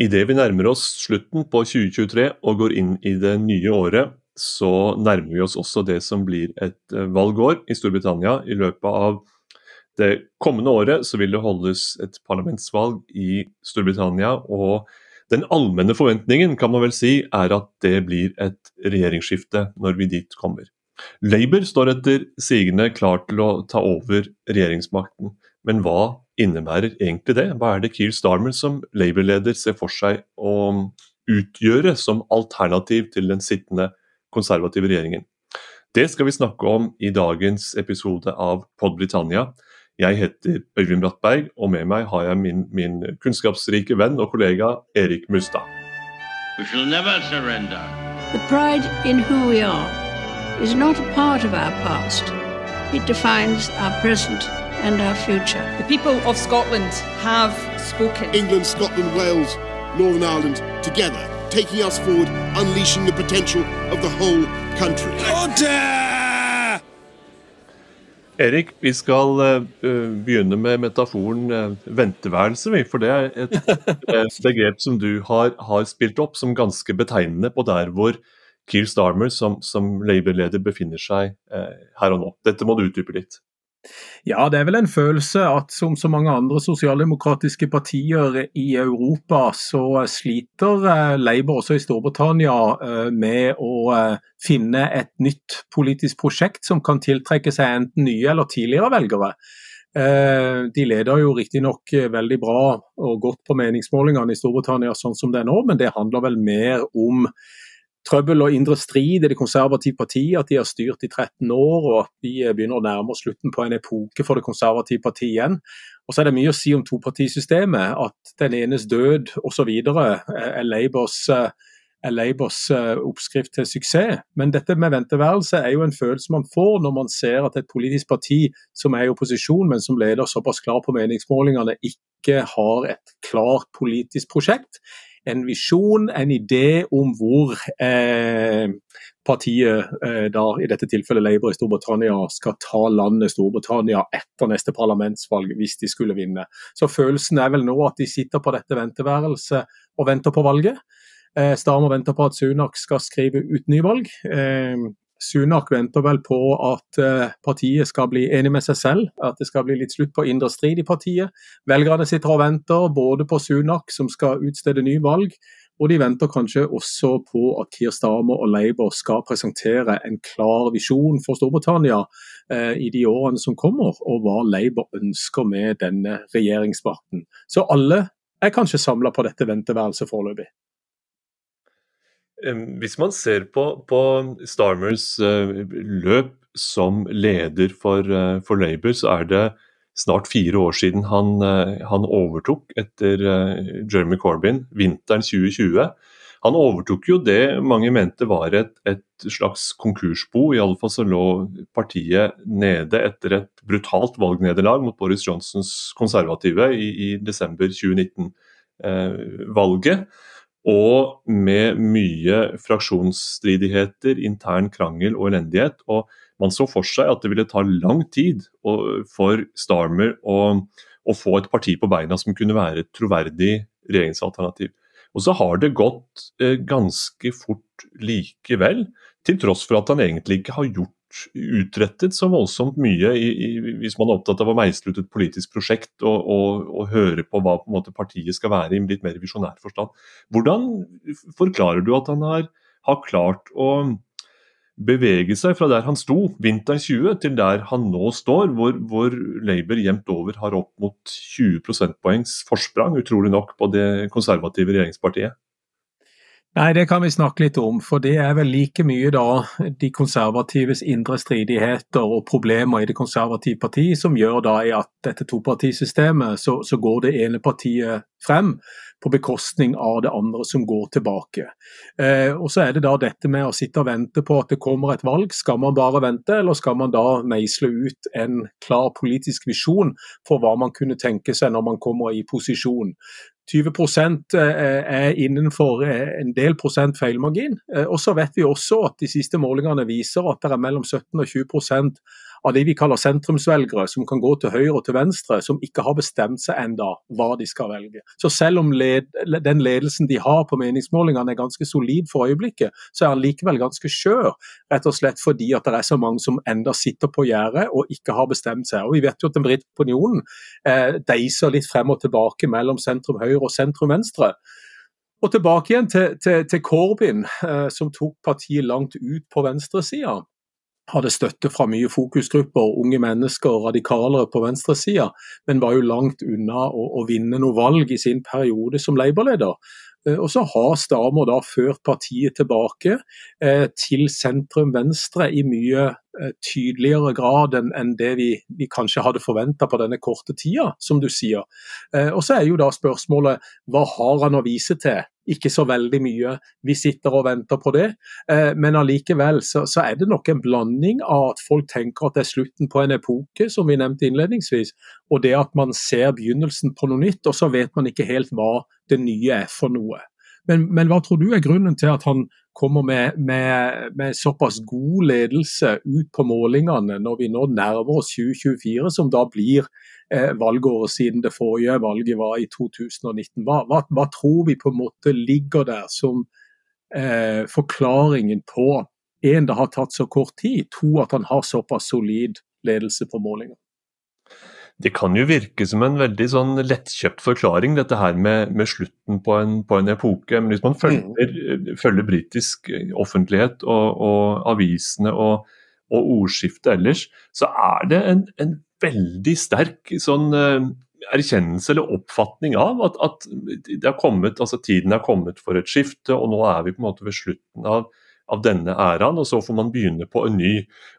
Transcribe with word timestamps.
Idet 0.00 0.22
vi 0.30 0.36
nærmer 0.36 0.70
oss 0.70 0.82
slutten 1.02 1.44
på 1.52 1.60
2023 1.68 2.30
og 2.40 2.62
går 2.62 2.72
inn 2.80 2.94
i 3.04 3.18
det 3.20 3.34
nye 3.42 3.72
året, 3.74 4.14
så 4.38 4.96
nærmer 4.96 5.34
vi 5.34 5.42
oss 5.44 5.58
også 5.60 5.82
det 5.84 5.98
som 6.06 6.22
blir 6.24 6.54
et 6.64 6.94
eh, 6.94 7.10
valgår 7.12 7.60
i 7.68 7.76
Storbritannia. 7.76 8.38
I 8.48 8.56
løpet 8.56 8.88
av 8.88 9.18
det 10.00 10.10
kommende 10.40 10.72
året 10.72 11.04
så 11.04 11.20
vil 11.20 11.34
det 11.34 11.42
holdes 11.44 11.98
et 12.00 12.16
parlamentsvalg 12.24 13.02
i 13.12 13.44
Storbritannia. 13.66 14.38
og 14.48 14.88
den 15.30 15.44
allmenne 15.54 15.94
forventningen 15.94 16.56
kan 16.58 16.72
man 16.72 16.82
vel 16.82 16.94
si 16.96 17.20
er 17.22 17.52
at 17.54 17.68
det 17.84 18.00
blir 18.08 18.32
et 18.42 18.72
regjeringsskifte 18.82 19.68
når 19.78 19.98
vi 20.00 20.08
dit 20.16 20.38
kommer. 20.40 20.64
Labour 21.22 21.62
står 21.68 21.92
etter 21.92 22.24
sigende 22.40 22.88
klar 22.96 23.22
til 23.28 23.44
å 23.44 23.50
ta 23.70 23.84
over 23.84 24.26
regjeringsmakten, 24.50 25.36
men 25.68 25.84
hva 25.84 26.16
innebærer 26.40 26.96
egentlig 26.96 27.36
det? 27.36 27.48
Hva 27.60 27.76
er 27.76 27.84
det 27.84 27.92
Keir 27.96 28.14
Starmer 28.14 28.54
som 28.56 28.80
Labour-leder 28.96 29.56
ser 29.56 29.76
for 29.78 29.92
seg 29.92 30.22
å 30.36 30.90
utgjøre 31.30 31.94
som 31.98 32.24
alternativ 32.32 33.12
til 33.14 33.28
den 33.30 33.44
sittende 33.44 33.90
konservative 34.34 34.90
regjeringen? 34.90 35.26
Det 35.94 36.06
skal 36.10 36.28
vi 36.28 36.36
snakke 36.36 36.66
om 36.70 36.92
i 37.02 37.10
dagens 37.10 37.74
episode 37.78 38.30
av 38.30 38.64
Pod 38.78 38.96
Britannia. 38.98 39.48
Jeg 39.98 40.16
heter 40.16 40.60
Øyvind 40.78 41.02
Brattberg, 41.02 41.48
og 41.58 41.72
med 41.74 41.84
meg 41.90 42.06
har 42.08 42.28
jeg 42.28 42.38
min, 42.38 42.62
min 42.72 43.02
kunnskapsrike 43.20 43.98
venn 43.98 44.20
og 44.22 44.30
kollega 44.32 44.76
Erik 44.96 45.26
Mustad. 45.28 45.66
We 46.58 46.64
shall 46.64 46.86
never 46.86 47.20
surrender. 47.30 47.82
The 48.32 48.40
pride 48.48 48.86
in 49.04 49.18
who 49.18 49.48
we 49.48 49.62
are 49.62 49.90
is 50.62 50.74
not 50.74 50.96
a 51.00 51.12
part 51.14 51.44
of 51.44 51.52
our 51.52 51.72
past. 51.82 52.49
It 52.92 53.06
defines 53.06 53.70
our 53.78 53.94
present 54.00 54.42
and 54.82 55.00
our 55.00 55.14
future. 55.14 55.62
The 55.78 55.84
people 55.84 56.18
of 56.28 56.36
Scotland 56.36 56.92
have 57.22 57.54
spoken. 57.78 58.34
England, 58.34 58.66
Scotland, 58.66 59.14
Wales, 59.14 59.54
Northern 59.96 60.24
Ireland, 60.24 60.56
together, 60.82 61.22
taking 61.50 61.84
us 61.86 62.00
forward, 62.00 62.28
unleashing 62.58 63.06
the 63.06 63.12
potential 63.12 63.62
of 63.94 64.02
the 64.02 64.10
whole 64.18 64.42
country. 64.74 65.12
Order! 65.30 66.80
Erik, 68.40 68.74
vi 68.80 68.90
skal 68.96 69.38
uh, 69.38 69.62
begynne 70.26 70.58
med 70.58 70.82
metaforen 70.82 71.46
uh, 71.52 71.76
venteværelse, 71.86 72.84
for 72.90 72.98
det 72.98 73.10
er 73.14 73.30
et, 73.36 73.54
et 74.24 74.42
begrep 74.42 74.82
som 74.82 74.98
du 74.98 75.22
har, 75.30 75.54
har, 75.62 75.86
spilt 75.86 76.18
opp 76.18 76.34
som 76.40 76.56
ganske 76.58 76.94
betegnende 76.96 77.52
på 77.54 77.62
der 77.62 77.94
hvor 77.94 78.18
Keir 78.70 78.88
Starmer 78.90 79.32
som, 79.34 79.58
som 79.66 79.98
Labour-leder 80.06 80.62
befinner 80.62 81.00
seg 81.00 81.36
uh, 81.52 81.76
her 82.00 82.16
og 82.16 82.22
nå. 82.22 82.34
Dette 82.46 82.68
må 82.68 82.78
du 82.78 82.86
utdype 82.86 83.16
litt. 83.16 83.40
Ja, 84.28 84.44
det 84.52 84.58
er 84.58 84.66
vel 84.68 84.76
en 84.76 84.90
følelse 84.90 85.40
at 85.48 85.72
som 85.72 85.94
så 85.96 86.10
mange 86.12 86.32
andre 86.32 86.60
sosialdemokratiske 86.60 87.70
partier 87.72 88.36
i 88.52 88.66
Europa, 88.76 89.54
så 89.56 90.02
sliter 90.10 90.84
eh, 90.84 91.14
Labour 91.16 91.62
også 91.62 91.78
i 91.78 91.80
Storbritannia 91.80 92.56
eh, 92.84 93.08
med 93.14 93.56
å 93.56 93.72
eh, 93.96 94.18
finne 94.44 94.84
et 94.98 95.14
nytt 95.24 95.62
politisk 95.72 96.20
prosjekt 96.20 96.68
som 96.68 96.84
kan 96.84 97.00
tiltrekke 97.00 97.52
seg 97.54 97.78
enten 97.78 98.04
nye 98.04 98.28
eller 98.34 98.48
tidligere 98.52 98.92
velgere. 98.92 99.34
De 99.90 100.84
leder 100.86 101.18
jo 101.18 101.32
riktignok 101.34 101.90
veldig 102.14 102.36
bra 102.38 102.60
og 102.78 103.16
godt 103.24 103.40
på 103.48 103.56
meningsmålingene 103.58 104.30
i 104.30 104.38
Storbritannia 104.38 104.92
sånn 104.94 105.16
som 105.18 105.32
det 105.34 105.40
er 105.40 105.48
nå, 105.48 105.56
men 105.66 105.80
det 105.80 105.88
handler 105.96 106.22
vel 106.28 106.36
mer 106.38 106.84
om 106.94 107.24
trøbbel 108.08 108.42
og 108.44 108.54
indre 108.54 108.76
strid 108.80 109.24
i 109.24 109.28
det 109.28 109.38
konservative 109.38 109.96
partiet, 109.98 110.38
at 110.40 110.48
de 110.48 110.58
har 110.58 110.68
styrt 110.68 111.04
i 111.04 111.10
13 111.10 111.50
år 111.54 111.88
og 111.92 111.98
at 112.04 112.12
de 112.24 112.34
eh, 112.44 112.54
begynner 112.56 112.80
å 112.80 112.84
nærme 112.84 113.14
oss 113.14 113.24
slutten 113.24 113.52
på 113.54 113.66
en 113.66 113.76
epoke 113.76 114.26
for 114.26 114.38
det 114.38 114.46
konservative 114.46 115.02
partiet 115.04 115.34
igjen. 115.34 115.58
Og 116.08 116.14
så 116.14 116.22
er 116.22 116.30
det 116.30 116.36
mye 116.38 116.52
å 116.52 116.56
si 116.56 116.72
om 116.74 116.84
topartisystemet, 116.86 117.98
at 118.00 118.34
den 118.42 118.56
enes 118.62 118.88
død 118.90 119.34
osv. 119.46 119.68
er 119.70 120.64
Labours 120.66 121.22
eh, 121.30 121.50
er 122.04 122.14
Labours 122.14 122.70
eh, 122.72 122.96
oppskrift 122.96 123.52
til 123.54 123.66
suksess. 123.68 124.22
Men 124.36 124.54
dette 124.54 124.76
med 124.76 124.94
venteværelse 124.94 125.60
er 125.60 125.74
jo 125.74 125.84
en 125.84 125.92
følelse 125.92 126.32
man 126.32 126.46
får 126.54 126.80
når 126.84 126.94
man 126.96 127.12
ser 127.12 127.44
at 127.44 127.58
et 127.60 127.68
politisk 127.72 128.08
parti 128.08 128.46
som 128.76 128.96
er 128.96 129.06
i 129.06 129.12
opposisjon, 129.12 129.68
men 129.68 129.84
som 129.84 129.98
leder 130.00 130.28
såpass 130.28 130.62
klar 130.64 130.80
på 130.84 130.94
meningsmålingene, 130.96 131.76
ikke 131.84 132.44
har 132.54 132.88
et 132.94 133.14
klart 133.26 133.68
politisk 133.76 134.32
prosjekt 134.32 134.80
en 135.28 135.42
visjon, 135.46 136.08
en 136.16 136.30
idé 136.32 136.84
om 136.96 137.12
hvor 137.18 137.52
eh, 137.82 138.70
partiet, 139.26 139.90
eh, 140.06 140.28
da, 140.32 140.44
i 140.62 140.68
dette 140.70 140.88
tilfellet 140.90 141.24
Labour 141.24 141.52
i 141.52 141.58
Storbritannia, 141.58 142.16
skal 142.32 142.56
ta 142.62 142.86
landet 142.92 143.34
Storbritannia 143.34 144.06
etter 144.16 144.50
neste 144.50 144.74
parlamentsvalg, 144.76 145.52
hvis 145.58 145.76
de 145.82 145.90
skulle 145.92 146.16
vinne. 146.16 146.46
Så 146.78 146.88
følelsen 146.90 147.40
er 147.42 147.52
vel 147.52 147.66
nå 147.66 147.76
at 147.86 148.00
de 148.00 148.08
sitter 148.10 148.42
på 148.42 148.54
dette 148.56 148.78
venteværelset 148.78 149.78
og 150.00 150.08
venter 150.08 150.34
på 150.34 150.44
valget. 150.46 150.80
Eh, 151.38 151.54
Starmer 151.58 151.92
venter 151.92 152.16
på 152.16 152.26
at 152.26 152.34
Sunak 152.34 152.78
skal 152.78 153.02
skrive 153.02 153.44
ut 153.44 153.68
nyvalg. 153.70 154.08
Eh, 154.26 154.88
Sunak 155.20 155.68
venter 155.72 156.00
vel 156.04 156.18
på 156.24 156.38
at 156.64 156.98
eh, 157.02 157.32
partiet 157.44 157.88
skal 157.90 158.08
bli 158.08 158.24
enig 158.32 158.52
med 158.54 158.64
seg 158.64 158.78
selv, 158.80 159.08
at 159.22 159.36
det 159.40 159.50
skal 159.50 159.66
bli 159.68 159.76
litt 159.80 159.92
slutt 159.92 160.14
på 160.16 160.24
indre 160.24 160.48
strid 160.52 160.80
i 160.80 160.86
partiet. 160.86 161.34
Velgerne 161.68 162.06
sitter 162.08 162.32
og 162.32 162.40
venter 162.40 162.86
både 162.96 163.26
på 163.28 163.38
Sunak, 163.42 163.92
som 163.92 164.08
skal 164.08 164.40
utstede 164.48 164.84
ny 164.86 164.96
valg, 165.04 165.34
og 165.80 165.88
de 165.88 165.98
venter 166.00 166.28
kanskje 166.28 166.66
også 166.68 167.12
på 167.28 167.42
at 167.60 167.72
Kier 167.76 167.92
Stamer 167.92 168.40
og 168.40 168.50
Labour 168.52 168.92
skal 168.96 169.24
presentere 169.28 169.98
en 170.08 170.18
klar 170.24 170.68
visjon 170.74 171.20
for 171.24 171.36
Storbritannia 171.40 172.02
eh, 172.52 172.74
i 172.80 172.90
de 172.92 173.06
årene 173.08 173.40
som 173.40 173.56
kommer, 173.60 173.96
og 174.00 174.24
hva 174.24 174.40
Labour 174.48 174.88
ønsker 175.00 175.48
med 175.48 175.80
denne 175.84 176.20
regjeringsmakten. 176.34 177.24
Så 177.48 177.64
alle 177.72 178.06
er 178.40 178.56
kanskje 178.56 178.80
samla 178.80 179.12
på 179.12 179.24
dette 179.24 179.48
venteværelset 179.48 180.08
foreløpig. 180.08 180.48
Hvis 182.80 182.96
man 183.00 183.12
ser 183.12 183.44
på, 183.52 183.64
på 183.88 184.00
Starmers 184.48 185.18
eh, 185.20 185.50
løp 186.04 186.32
som 186.56 187.04
leder 187.12 187.68
for, 187.76 188.00
eh, 188.00 188.40
for, 188.46 188.56
Labour, 188.60 188.92
så 188.96 189.08
er 189.18 189.24
det 189.28 189.42
snart 189.98 190.28
fire 190.30 190.58
år 190.58 190.72
siden 190.78 191.04
han, 191.10 191.42
eh, 191.44 191.82
han 191.90 192.06
overtok 192.08 192.72
etter 192.80 193.20
Jeremy 193.90 194.16
Corbyn, 194.20 194.64
vinteren 194.72 195.22
2020. 195.26 195.90
Han 196.40 196.56
overtok 196.56 197.04
jo 197.10 197.18
det 197.20 197.60
mange 197.60 197.90
mente 197.92 198.24
var 198.28 198.54
et, 198.56 198.70
et 198.88 199.04
slags 199.28 199.72
konkursbo. 199.76 200.54
Iallfall 200.56 200.90
så 200.94 201.04
lå 201.04 201.52
partiet 201.76 202.32
nede 202.48 202.96
etter 203.10 203.32
et 203.42 203.52
brutalt 203.68 204.16
valgnederlag 204.20 204.80
mot 204.86 204.96
Boris 204.96 205.26
Johnsons 205.26 205.92
konservative 205.98 206.70
i, 206.72 206.88
i 206.88 207.16
desember 207.20 207.68
2019-valget. 207.68 209.98
Eh, 210.00 210.06
og 210.68 211.22
med 211.24 211.78
mye 211.80 212.40
fraksjonsstridigheter, 212.60 214.18
intern 214.20 214.68
krangel 214.72 215.16
og 215.16 215.30
elendighet. 215.30 215.80
Og 215.88 216.08
man 216.40 216.52
så 216.52 216.66
for 216.68 216.86
seg 216.86 217.08
at 217.08 217.22
det 217.24 217.32
ville 217.32 217.48
ta 217.48 217.62
lang 217.64 218.04
tid 218.12 218.44
for 219.08 219.44
Starmer 219.56 220.18
å, 220.20 220.60
å 220.60 221.16
få 221.16 221.38
et 221.40 221.48
parti 221.52 221.76
på 221.80 221.88
beina 221.90 222.18
som 222.20 222.36
kunne 222.36 222.56
være 222.56 222.84
et 222.84 222.92
troverdig 222.96 223.54
regjeringsalternativ. 223.88 224.72
Og 225.16 225.24
så 225.24 225.34
har 225.34 225.58
det 225.62 225.72
gått 225.74 226.30
eh, 226.42 226.58
ganske 226.60 227.32
fort 227.34 227.88
likevel, 227.98 228.86
til 229.26 229.36
tross 229.40 229.66
for 229.68 229.80
at 229.80 229.90
han 229.92 230.00
egentlig 230.00 230.40
ikke 230.40 230.54
har 230.56 230.68
gjort 230.70 230.94
utrettet 231.34 232.14
så 232.16 232.28
voldsomt 232.30 232.78
mye 232.80 233.12
i, 233.18 233.30
i, 233.30 233.48
hvis 233.82 233.96
man 233.98 234.10
er 234.10 234.20
opptatt 234.20 234.42
av 234.44 234.52
å 234.52 234.56
meisle 234.58 234.92
ut 234.92 235.00
et 235.02 235.10
politisk 235.12 235.54
prosjekt 235.56 236.04
og, 236.06 236.28
og, 236.30 236.68
og 236.70 236.92
høre 236.94 237.24
på 237.26 237.42
hva 237.42 237.56
på 237.62 237.74
måte, 237.74 237.94
partiet 237.94 238.36
skal 238.36 238.54
være 238.54 238.76
i 238.76 238.82
en 238.82 238.88
litt 238.90 239.04
mer 239.06 239.18
visjonær 239.22 239.58
forstand. 239.62 239.90
Hvordan 240.34 240.68
forklarer 241.38 241.84
du 241.86 241.92
at 241.98 242.10
han 242.12 242.24
har, 242.26 242.46
har, 242.88 243.02
klart 243.06 243.50
å 243.54 243.70
bevege 244.80 245.36
seg 245.36 245.58
fra 245.58 245.68
der 245.68 245.84
han 245.84 245.98
sto 245.98 246.30
vinteren 246.40 246.80
20 246.80 247.18
til 247.20 247.36
der 247.36 247.66
han 247.68 247.90
nå 247.92 248.12
står, 248.16 248.54
hvor, 248.56 248.78
hvor 248.88 249.14
Labour 249.44 249.82
jevnt 249.82 250.08
over 250.14 250.38
har 250.40 250.56
opp 250.56 250.72
mot 250.80 250.96
20 251.36 251.60
prosentpoengs 251.66 252.40
forsprang, 252.48 252.96
utrolig 253.00 253.32
nok, 253.34 253.56
på 253.60 253.68
det 253.74 254.08
konservative 254.14 254.72
regjeringspartiet? 254.72 255.36
Nei, 256.58 256.72
det 256.74 256.88
kan 256.90 257.02
vi 257.02 257.10
snakke 257.14 257.44
litt 257.44 257.58
om. 257.62 257.76
For 257.78 258.02
det 258.02 258.16
er 258.18 258.32
vel 258.34 258.48
like 258.50 258.82
mye 258.82 259.12
da 259.14 259.44
de 259.78 259.90
konservatives 259.94 260.82
indre 260.82 261.14
stridigheter 261.22 262.02
og 262.02 262.24
problemer 262.26 262.82
i 262.82 262.88
det 262.90 262.96
konservative 262.98 263.60
partiet 263.62 264.00
som 264.00 264.18
gjør 264.18 264.40
da 264.48 264.56
i 264.66 264.72
at 264.74 264.90
dette 265.06 265.28
topartisystemet 265.30 266.42
så, 266.42 266.58
så 266.66 266.80
går 266.82 267.04
det 267.06 267.14
ene 267.22 267.38
partiet 267.38 268.02
frem 268.26 268.56
på 269.00 269.14
bekostning 269.14 269.76
av 269.78 270.02
det 270.02 270.10
andre 270.10 270.42
som 270.44 270.66
går 270.66 270.90
tilbake. 270.98 271.46
Eh, 272.02 272.34
og 272.34 272.50
Så 272.50 272.66
er 272.66 272.74
det 272.74 272.82
da 272.84 272.96
dette 273.00 273.30
med 273.30 273.46
å 273.46 273.54
sitte 273.54 273.80
og 273.80 273.86
vente 273.86 274.26
på 274.26 274.42
at 274.42 274.50
det 274.50 274.60
kommer 274.60 274.92
et 274.92 275.06
valg. 275.06 275.30
Skal 275.32 275.62
man 275.62 275.78
bare 275.78 276.02
vente, 276.02 276.42
eller 276.42 276.58
skal 276.58 276.76
man 276.76 276.90
da 276.90 277.22
meisle 277.22 277.70
ut 277.70 278.10
en 278.18 278.42
klar 278.60 278.90
politisk 278.98 279.46
visjon 279.46 279.94
for 280.28 280.42
hva 280.42 280.56
man 280.58 280.74
kunne 280.74 280.98
tenke 280.98 281.30
seg 281.30 281.54
når 281.54 281.68
man 281.70 281.80
kommer 281.80 282.10
i 282.10 282.26
posisjon? 282.26 282.92
20 283.50 284.34
eh, 284.38 284.82
er 284.86 285.18
innenfor 285.18 285.82
eh, 285.82 286.20
en 286.20 286.32
del 286.36 286.54
prosent 286.58 286.98
feilmargin. 286.98 287.56
Eh, 287.74 287.86
og 287.86 287.98
så 288.00 288.14
vet 288.14 288.36
vi 288.38 288.46
også 288.46 288.82
at 288.86 288.98
de 289.02 289.08
siste 289.10 289.40
målingene 289.42 289.86
viser 289.88 290.26
at 290.30 290.42
det 290.42 290.52
er 290.54 290.62
mellom 290.62 290.84
17 290.84 291.18
og 291.18 291.26
20 291.26 291.48
av 292.46 292.54
de 292.56 292.62
vi 292.64 292.74
kaller 292.76 292.98
sentrumsvelgere, 293.00 293.86
som 293.90 294.06
kan 294.08 294.20
gå 294.22 294.32
til 294.40 294.52
høyre 294.54 294.76
og 294.78 294.84
til 294.86 294.96
venstre, 294.96 295.40
som 295.44 295.60
ikke 295.64 295.84
har 295.86 295.96
bestemt 295.98 296.42
seg 296.42 296.58
enda 296.60 296.88
hva 297.16 297.28
de 297.40 297.46
skal 297.48 297.70
velge. 297.72 298.02
Så 298.20 298.30
selv 298.32 298.62
om 298.62 298.72
led, 298.72 299.10
den 299.44 299.62
ledelsen 299.64 300.08
de 300.10 300.20
har 300.22 300.46
på 300.48 300.58
meningsmålingene 300.60 301.34
er 301.34 301.40
ganske 301.40 301.66
solid 301.68 302.08
for 302.12 302.30
øyeblikket, 302.30 302.72
så 302.96 303.06
er 303.06 303.14
han 303.14 303.24
likevel 303.24 303.60
ganske 303.60 303.92
skjør. 303.92 304.32
Rett 304.72 304.88
og 304.88 304.96
slett 304.96 305.20
fordi 305.22 305.52
at 305.56 305.68
det 305.68 305.76
er 305.80 305.88
så 305.90 306.00
mange 306.00 306.22
som 306.24 306.40
enda 306.48 306.74
sitter 306.76 307.12
på 307.12 307.26
gjerdet 307.28 307.68
og 307.74 307.92
ikke 307.92 308.16
har 308.16 308.30
bestemt 308.30 308.68
seg. 308.70 308.86
Og 308.86 308.96
Vi 308.96 309.04
vet 309.04 309.22
jo 309.22 309.30
at 309.30 309.36
den 309.36 309.46
britiske 309.46 309.76
opinionen 309.76 310.24
eh, 310.68 310.98
deiser 311.06 311.52
litt 311.52 311.68
frem 311.68 311.92
og 311.92 312.00
tilbake 312.02 312.48
mellom 312.50 312.80
sentrum 312.80 313.20
høyre 313.20 313.44
og 313.44 313.54
sentrum 313.54 313.92
venstre. 313.92 314.34
Og 315.20 315.32
tilbake 315.32 315.74
igjen 315.74 315.88
til, 315.92 316.16
til, 316.22 316.44
til 316.48 316.62
Corbyn, 316.64 317.26
eh, 317.44 317.68
som 317.72 317.92
tok 317.92 318.16
partiet 318.24 318.64
langt 318.64 318.96
ut 318.96 319.24
på 319.32 319.44
venstresida 319.44 320.22
hadde 320.92 321.12
støtte 321.12 321.50
fra 321.52 321.66
mye 321.70 321.90
fokusgrupper, 321.90 322.74
unge 322.82 323.00
mennesker 323.02 323.60
radikalere 323.66 324.28
på 324.32 324.42
venstresida, 324.44 325.10
men 325.48 325.62
var 325.62 325.76
jo 325.76 325.86
langt 325.86 326.24
unna 326.26 326.66
å, 326.68 326.88
å, 327.00 327.06
vinne 327.08 327.40
noe 327.42 327.56
valg 327.56 327.92
i 327.92 328.00
sin 328.00 328.24
periode 328.26 328.80
som 328.82 328.98
Labour-leder. 328.98 329.56
Eh, 330.08 330.16
og 330.16 330.30
så 330.32 330.44
har 330.48 330.76
Stamer 330.80 331.28
da 331.28 331.40
ført 331.44 331.82
partiet 331.86 332.38
tilbake 332.40 332.98
eh, 333.42 333.66
til 333.76 334.06
sentrum-venstre 334.12 335.30
i 335.32 335.44
mye 335.46 335.90
tydeligere 336.44 337.12
grad 337.16 337.54
enn 337.58 337.94
det 337.98 338.10
vi, 338.18 338.30
vi, 338.58 338.68
kanskje 338.70 339.04
hadde 339.04 339.22
forventa 339.22 339.68
på 339.70 339.78
denne 339.80 340.00
korte 340.02 340.34
tida, 340.36 340.70
som 340.82 341.00
du 341.00 341.08
sier. 341.12 341.46
Eh, 341.96 342.10
og 342.10 342.22
så 342.26 342.38
er 342.38 342.48
jo 342.48 342.58
da 342.60 342.70
spørsmålet 342.74 343.40
hva 343.70 343.84
har 343.96 344.26
han 344.26 344.38
å 344.38 344.44
vise 344.46 344.76
til? 344.80 345.02
Ikke 345.30 345.50
så 345.52 345.66
veldig 345.68 346.00
mye, 346.02 346.34
vi 346.66 346.74
sitter 346.74 347.14
og 347.14 347.26
venter 347.28 347.60
på 347.62 347.72
det. 347.76 347.86
Eh, 348.32 348.52
men 348.58 348.78
allikevel 348.78 349.42
så, 349.46 349.64
så, 349.70 349.84
er 349.84 350.00
det 350.00 350.10
nok 350.10 350.28
en 350.32 350.42
blanding 350.44 351.02
av 351.06 351.30
at 351.32 351.44
folk 351.46 351.68
tenker 351.70 352.08
at 352.08 352.18
det 352.18 352.24
er 352.24 352.32
slutten 352.32 352.70
på 352.72 352.82
en 352.82 352.96
epoke, 352.96 353.50
som 353.52 353.68
vi 353.70 353.78
nevnte 353.80 354.08
innledningsvis, 354.08 354.74
og 355.10 355.24
det 355.26 355.36
at 355.38 355.54
man 355.58 355.74
ser 355.76 356.12
begynnelsen 356.18 356.74
på 356.76 356.90
noe 356.90 357.04
nytt, 357.04 357.22
og 357.30 357.36
så 357.36 357.50
vet 357.52 357.72
man 357.78 357.90
ikke 357.90 358.08
helt 358.08 358.32
hva 358.34 358.64
det 358.90 358.98
nye 359.02 359.44
er 359.44 359.52
for 359.52 359.72
noe. 359.72 360.02
Men, 360.48 360.68
men 360.74 360.88
hva 360.90 361.00
tror 361.04 361.20
du 361.20 361.30
er 361.34 361.42
grunnen 361.44 361.76
til 361.78 361.92
at 361.92 362.04
han 362.08 362.24
kommer 362.56 362.82
med, 362.82 363.18
med, 363.18 363.92
med, 363.96 364.16
såpass 364.16 364.58
god 364.66 365.04
ledelse 365.06 365.76
ut 365.84 366.08
på 366.16 366.24
målingene 366.26 366.98
når 367.02 367.18
vi 367.20 367.28
nå 367.32 367.46
nærmer 367.52 368.00
oss 368.00 368.12
2024, 368.16 368.90
som 368.90 369.10
da 369.12 369.22
blir 369.30 369.68
eh, 370.12 370.32
valgåret 370.40 370.94
siden 370.96 371.22
det 371.24 371.34
forrige 371.36 371.78
valget 371.82 372.18
var 372.18 372.40
i 372.40 372.48
2019? 372.50 373.44
Hva, 373.46 373.62
hva, 373.70 373.84
hva 373.88 374.08
tror 374.14 374.46
vi 374.48 374.58
på 374.60 374.72
en 374.72 374.80
måte 374.82 375.14
ligger 375.14 375.68
der 375.68 375.86
som 375.92 376.24
eh, 376.96 377.46
forklaringen 377.50 378.42
på 378.48 378.70
en, 379.22 379.46
det 379.46 379.56
har 379.56 379.68
tatt 379.72 379.92
så 379.92 380.08
kort 380.08 380.32
tid, 380.40 380.70
to, 380.72 380.96
at 381.02 381.12
han 381.12 381.28
har 381.28 381.44
såpass 381.46 381.92
solid 381.92 382.40
ledelse 382.66 383.06
på 383.12 383.20
målingene? 383.22 383.59
Det 384.80 384.92
kan 384.96 385.16
jo 385.18 385.26
virke 385.28 385.66
som 385.68 385.82
en 385.84 385.98
veldig 386.00 386.26
sånn 386.32 386.54
lettkjøpt 386.64 387.20
forklaring, 387.20 387.74
dette 387.76 387.98
her 388.00 388.16
med, 388.16 388.54
med 388.56 388.68
slutten 388.70 389.20
på 389.24 389.36
en, 389.36 389.58
på 389.68 389.80
en, 389.80 389.92
epoke. 389.92 390.40
Men 390.40 390.54
hvis 390.54 390.64
man 390.64 390.76
følger, 390.80 391.34
mm. 391.34 391.72
følger 391.80 392.06
britisk 392.08 392.70
offentlighet 392.96 393.64
og, 393.66 394.00
og 394.00 394.46
avisene 394.54 395.12
og, 395.12 395.48
og, 395.92 396.12
ordskiftet 396.20 396.78
ellers, 396.78 397.08
så 397.36 397.50
er 397.50 397.90
det 397.92 398.00
en, 398.08 398.24
en 398.40 398.56
veldig 398.80 399.36
sterk 399.36 399.92
sånn 400.00 400.30
uh, 400.32 400.70
erkjennelse 401.12 401.74
eller 401.74 401.92
oppfatning 401.98 402.56
av 402.60 402.80
at, 402.86 402.96
at 403.04 403.96
kommet, 404.00 404.40
altså 404.40 404.60
tiden 404.64 404.94
er 404.96 405.04
kommet 405.04 405.40
for 405.42 405.60
et 405.60 405.68
skifte, 405.68 406.14
og 406.16 406.32
nå 406.32 406.40
er 406.48 406.64
vi 406.64 406.74
på 406.76 406.82
en 406.82 406.88
måte 406.88 407.06
ved 407.06 407.16
slutten 407.16 407.68
av 407.68 407.90
av 408.30 408.42
denne 408.44 408.74
æraen, 408.78 409.18
og 409.18 409.26
så 409.28 409.40
får 409.42 409.56
man 409.58 409.72
begynne 409.74 410.06
på 410.10 410.22
en 410.26 410.36
ny. 410.38 410.52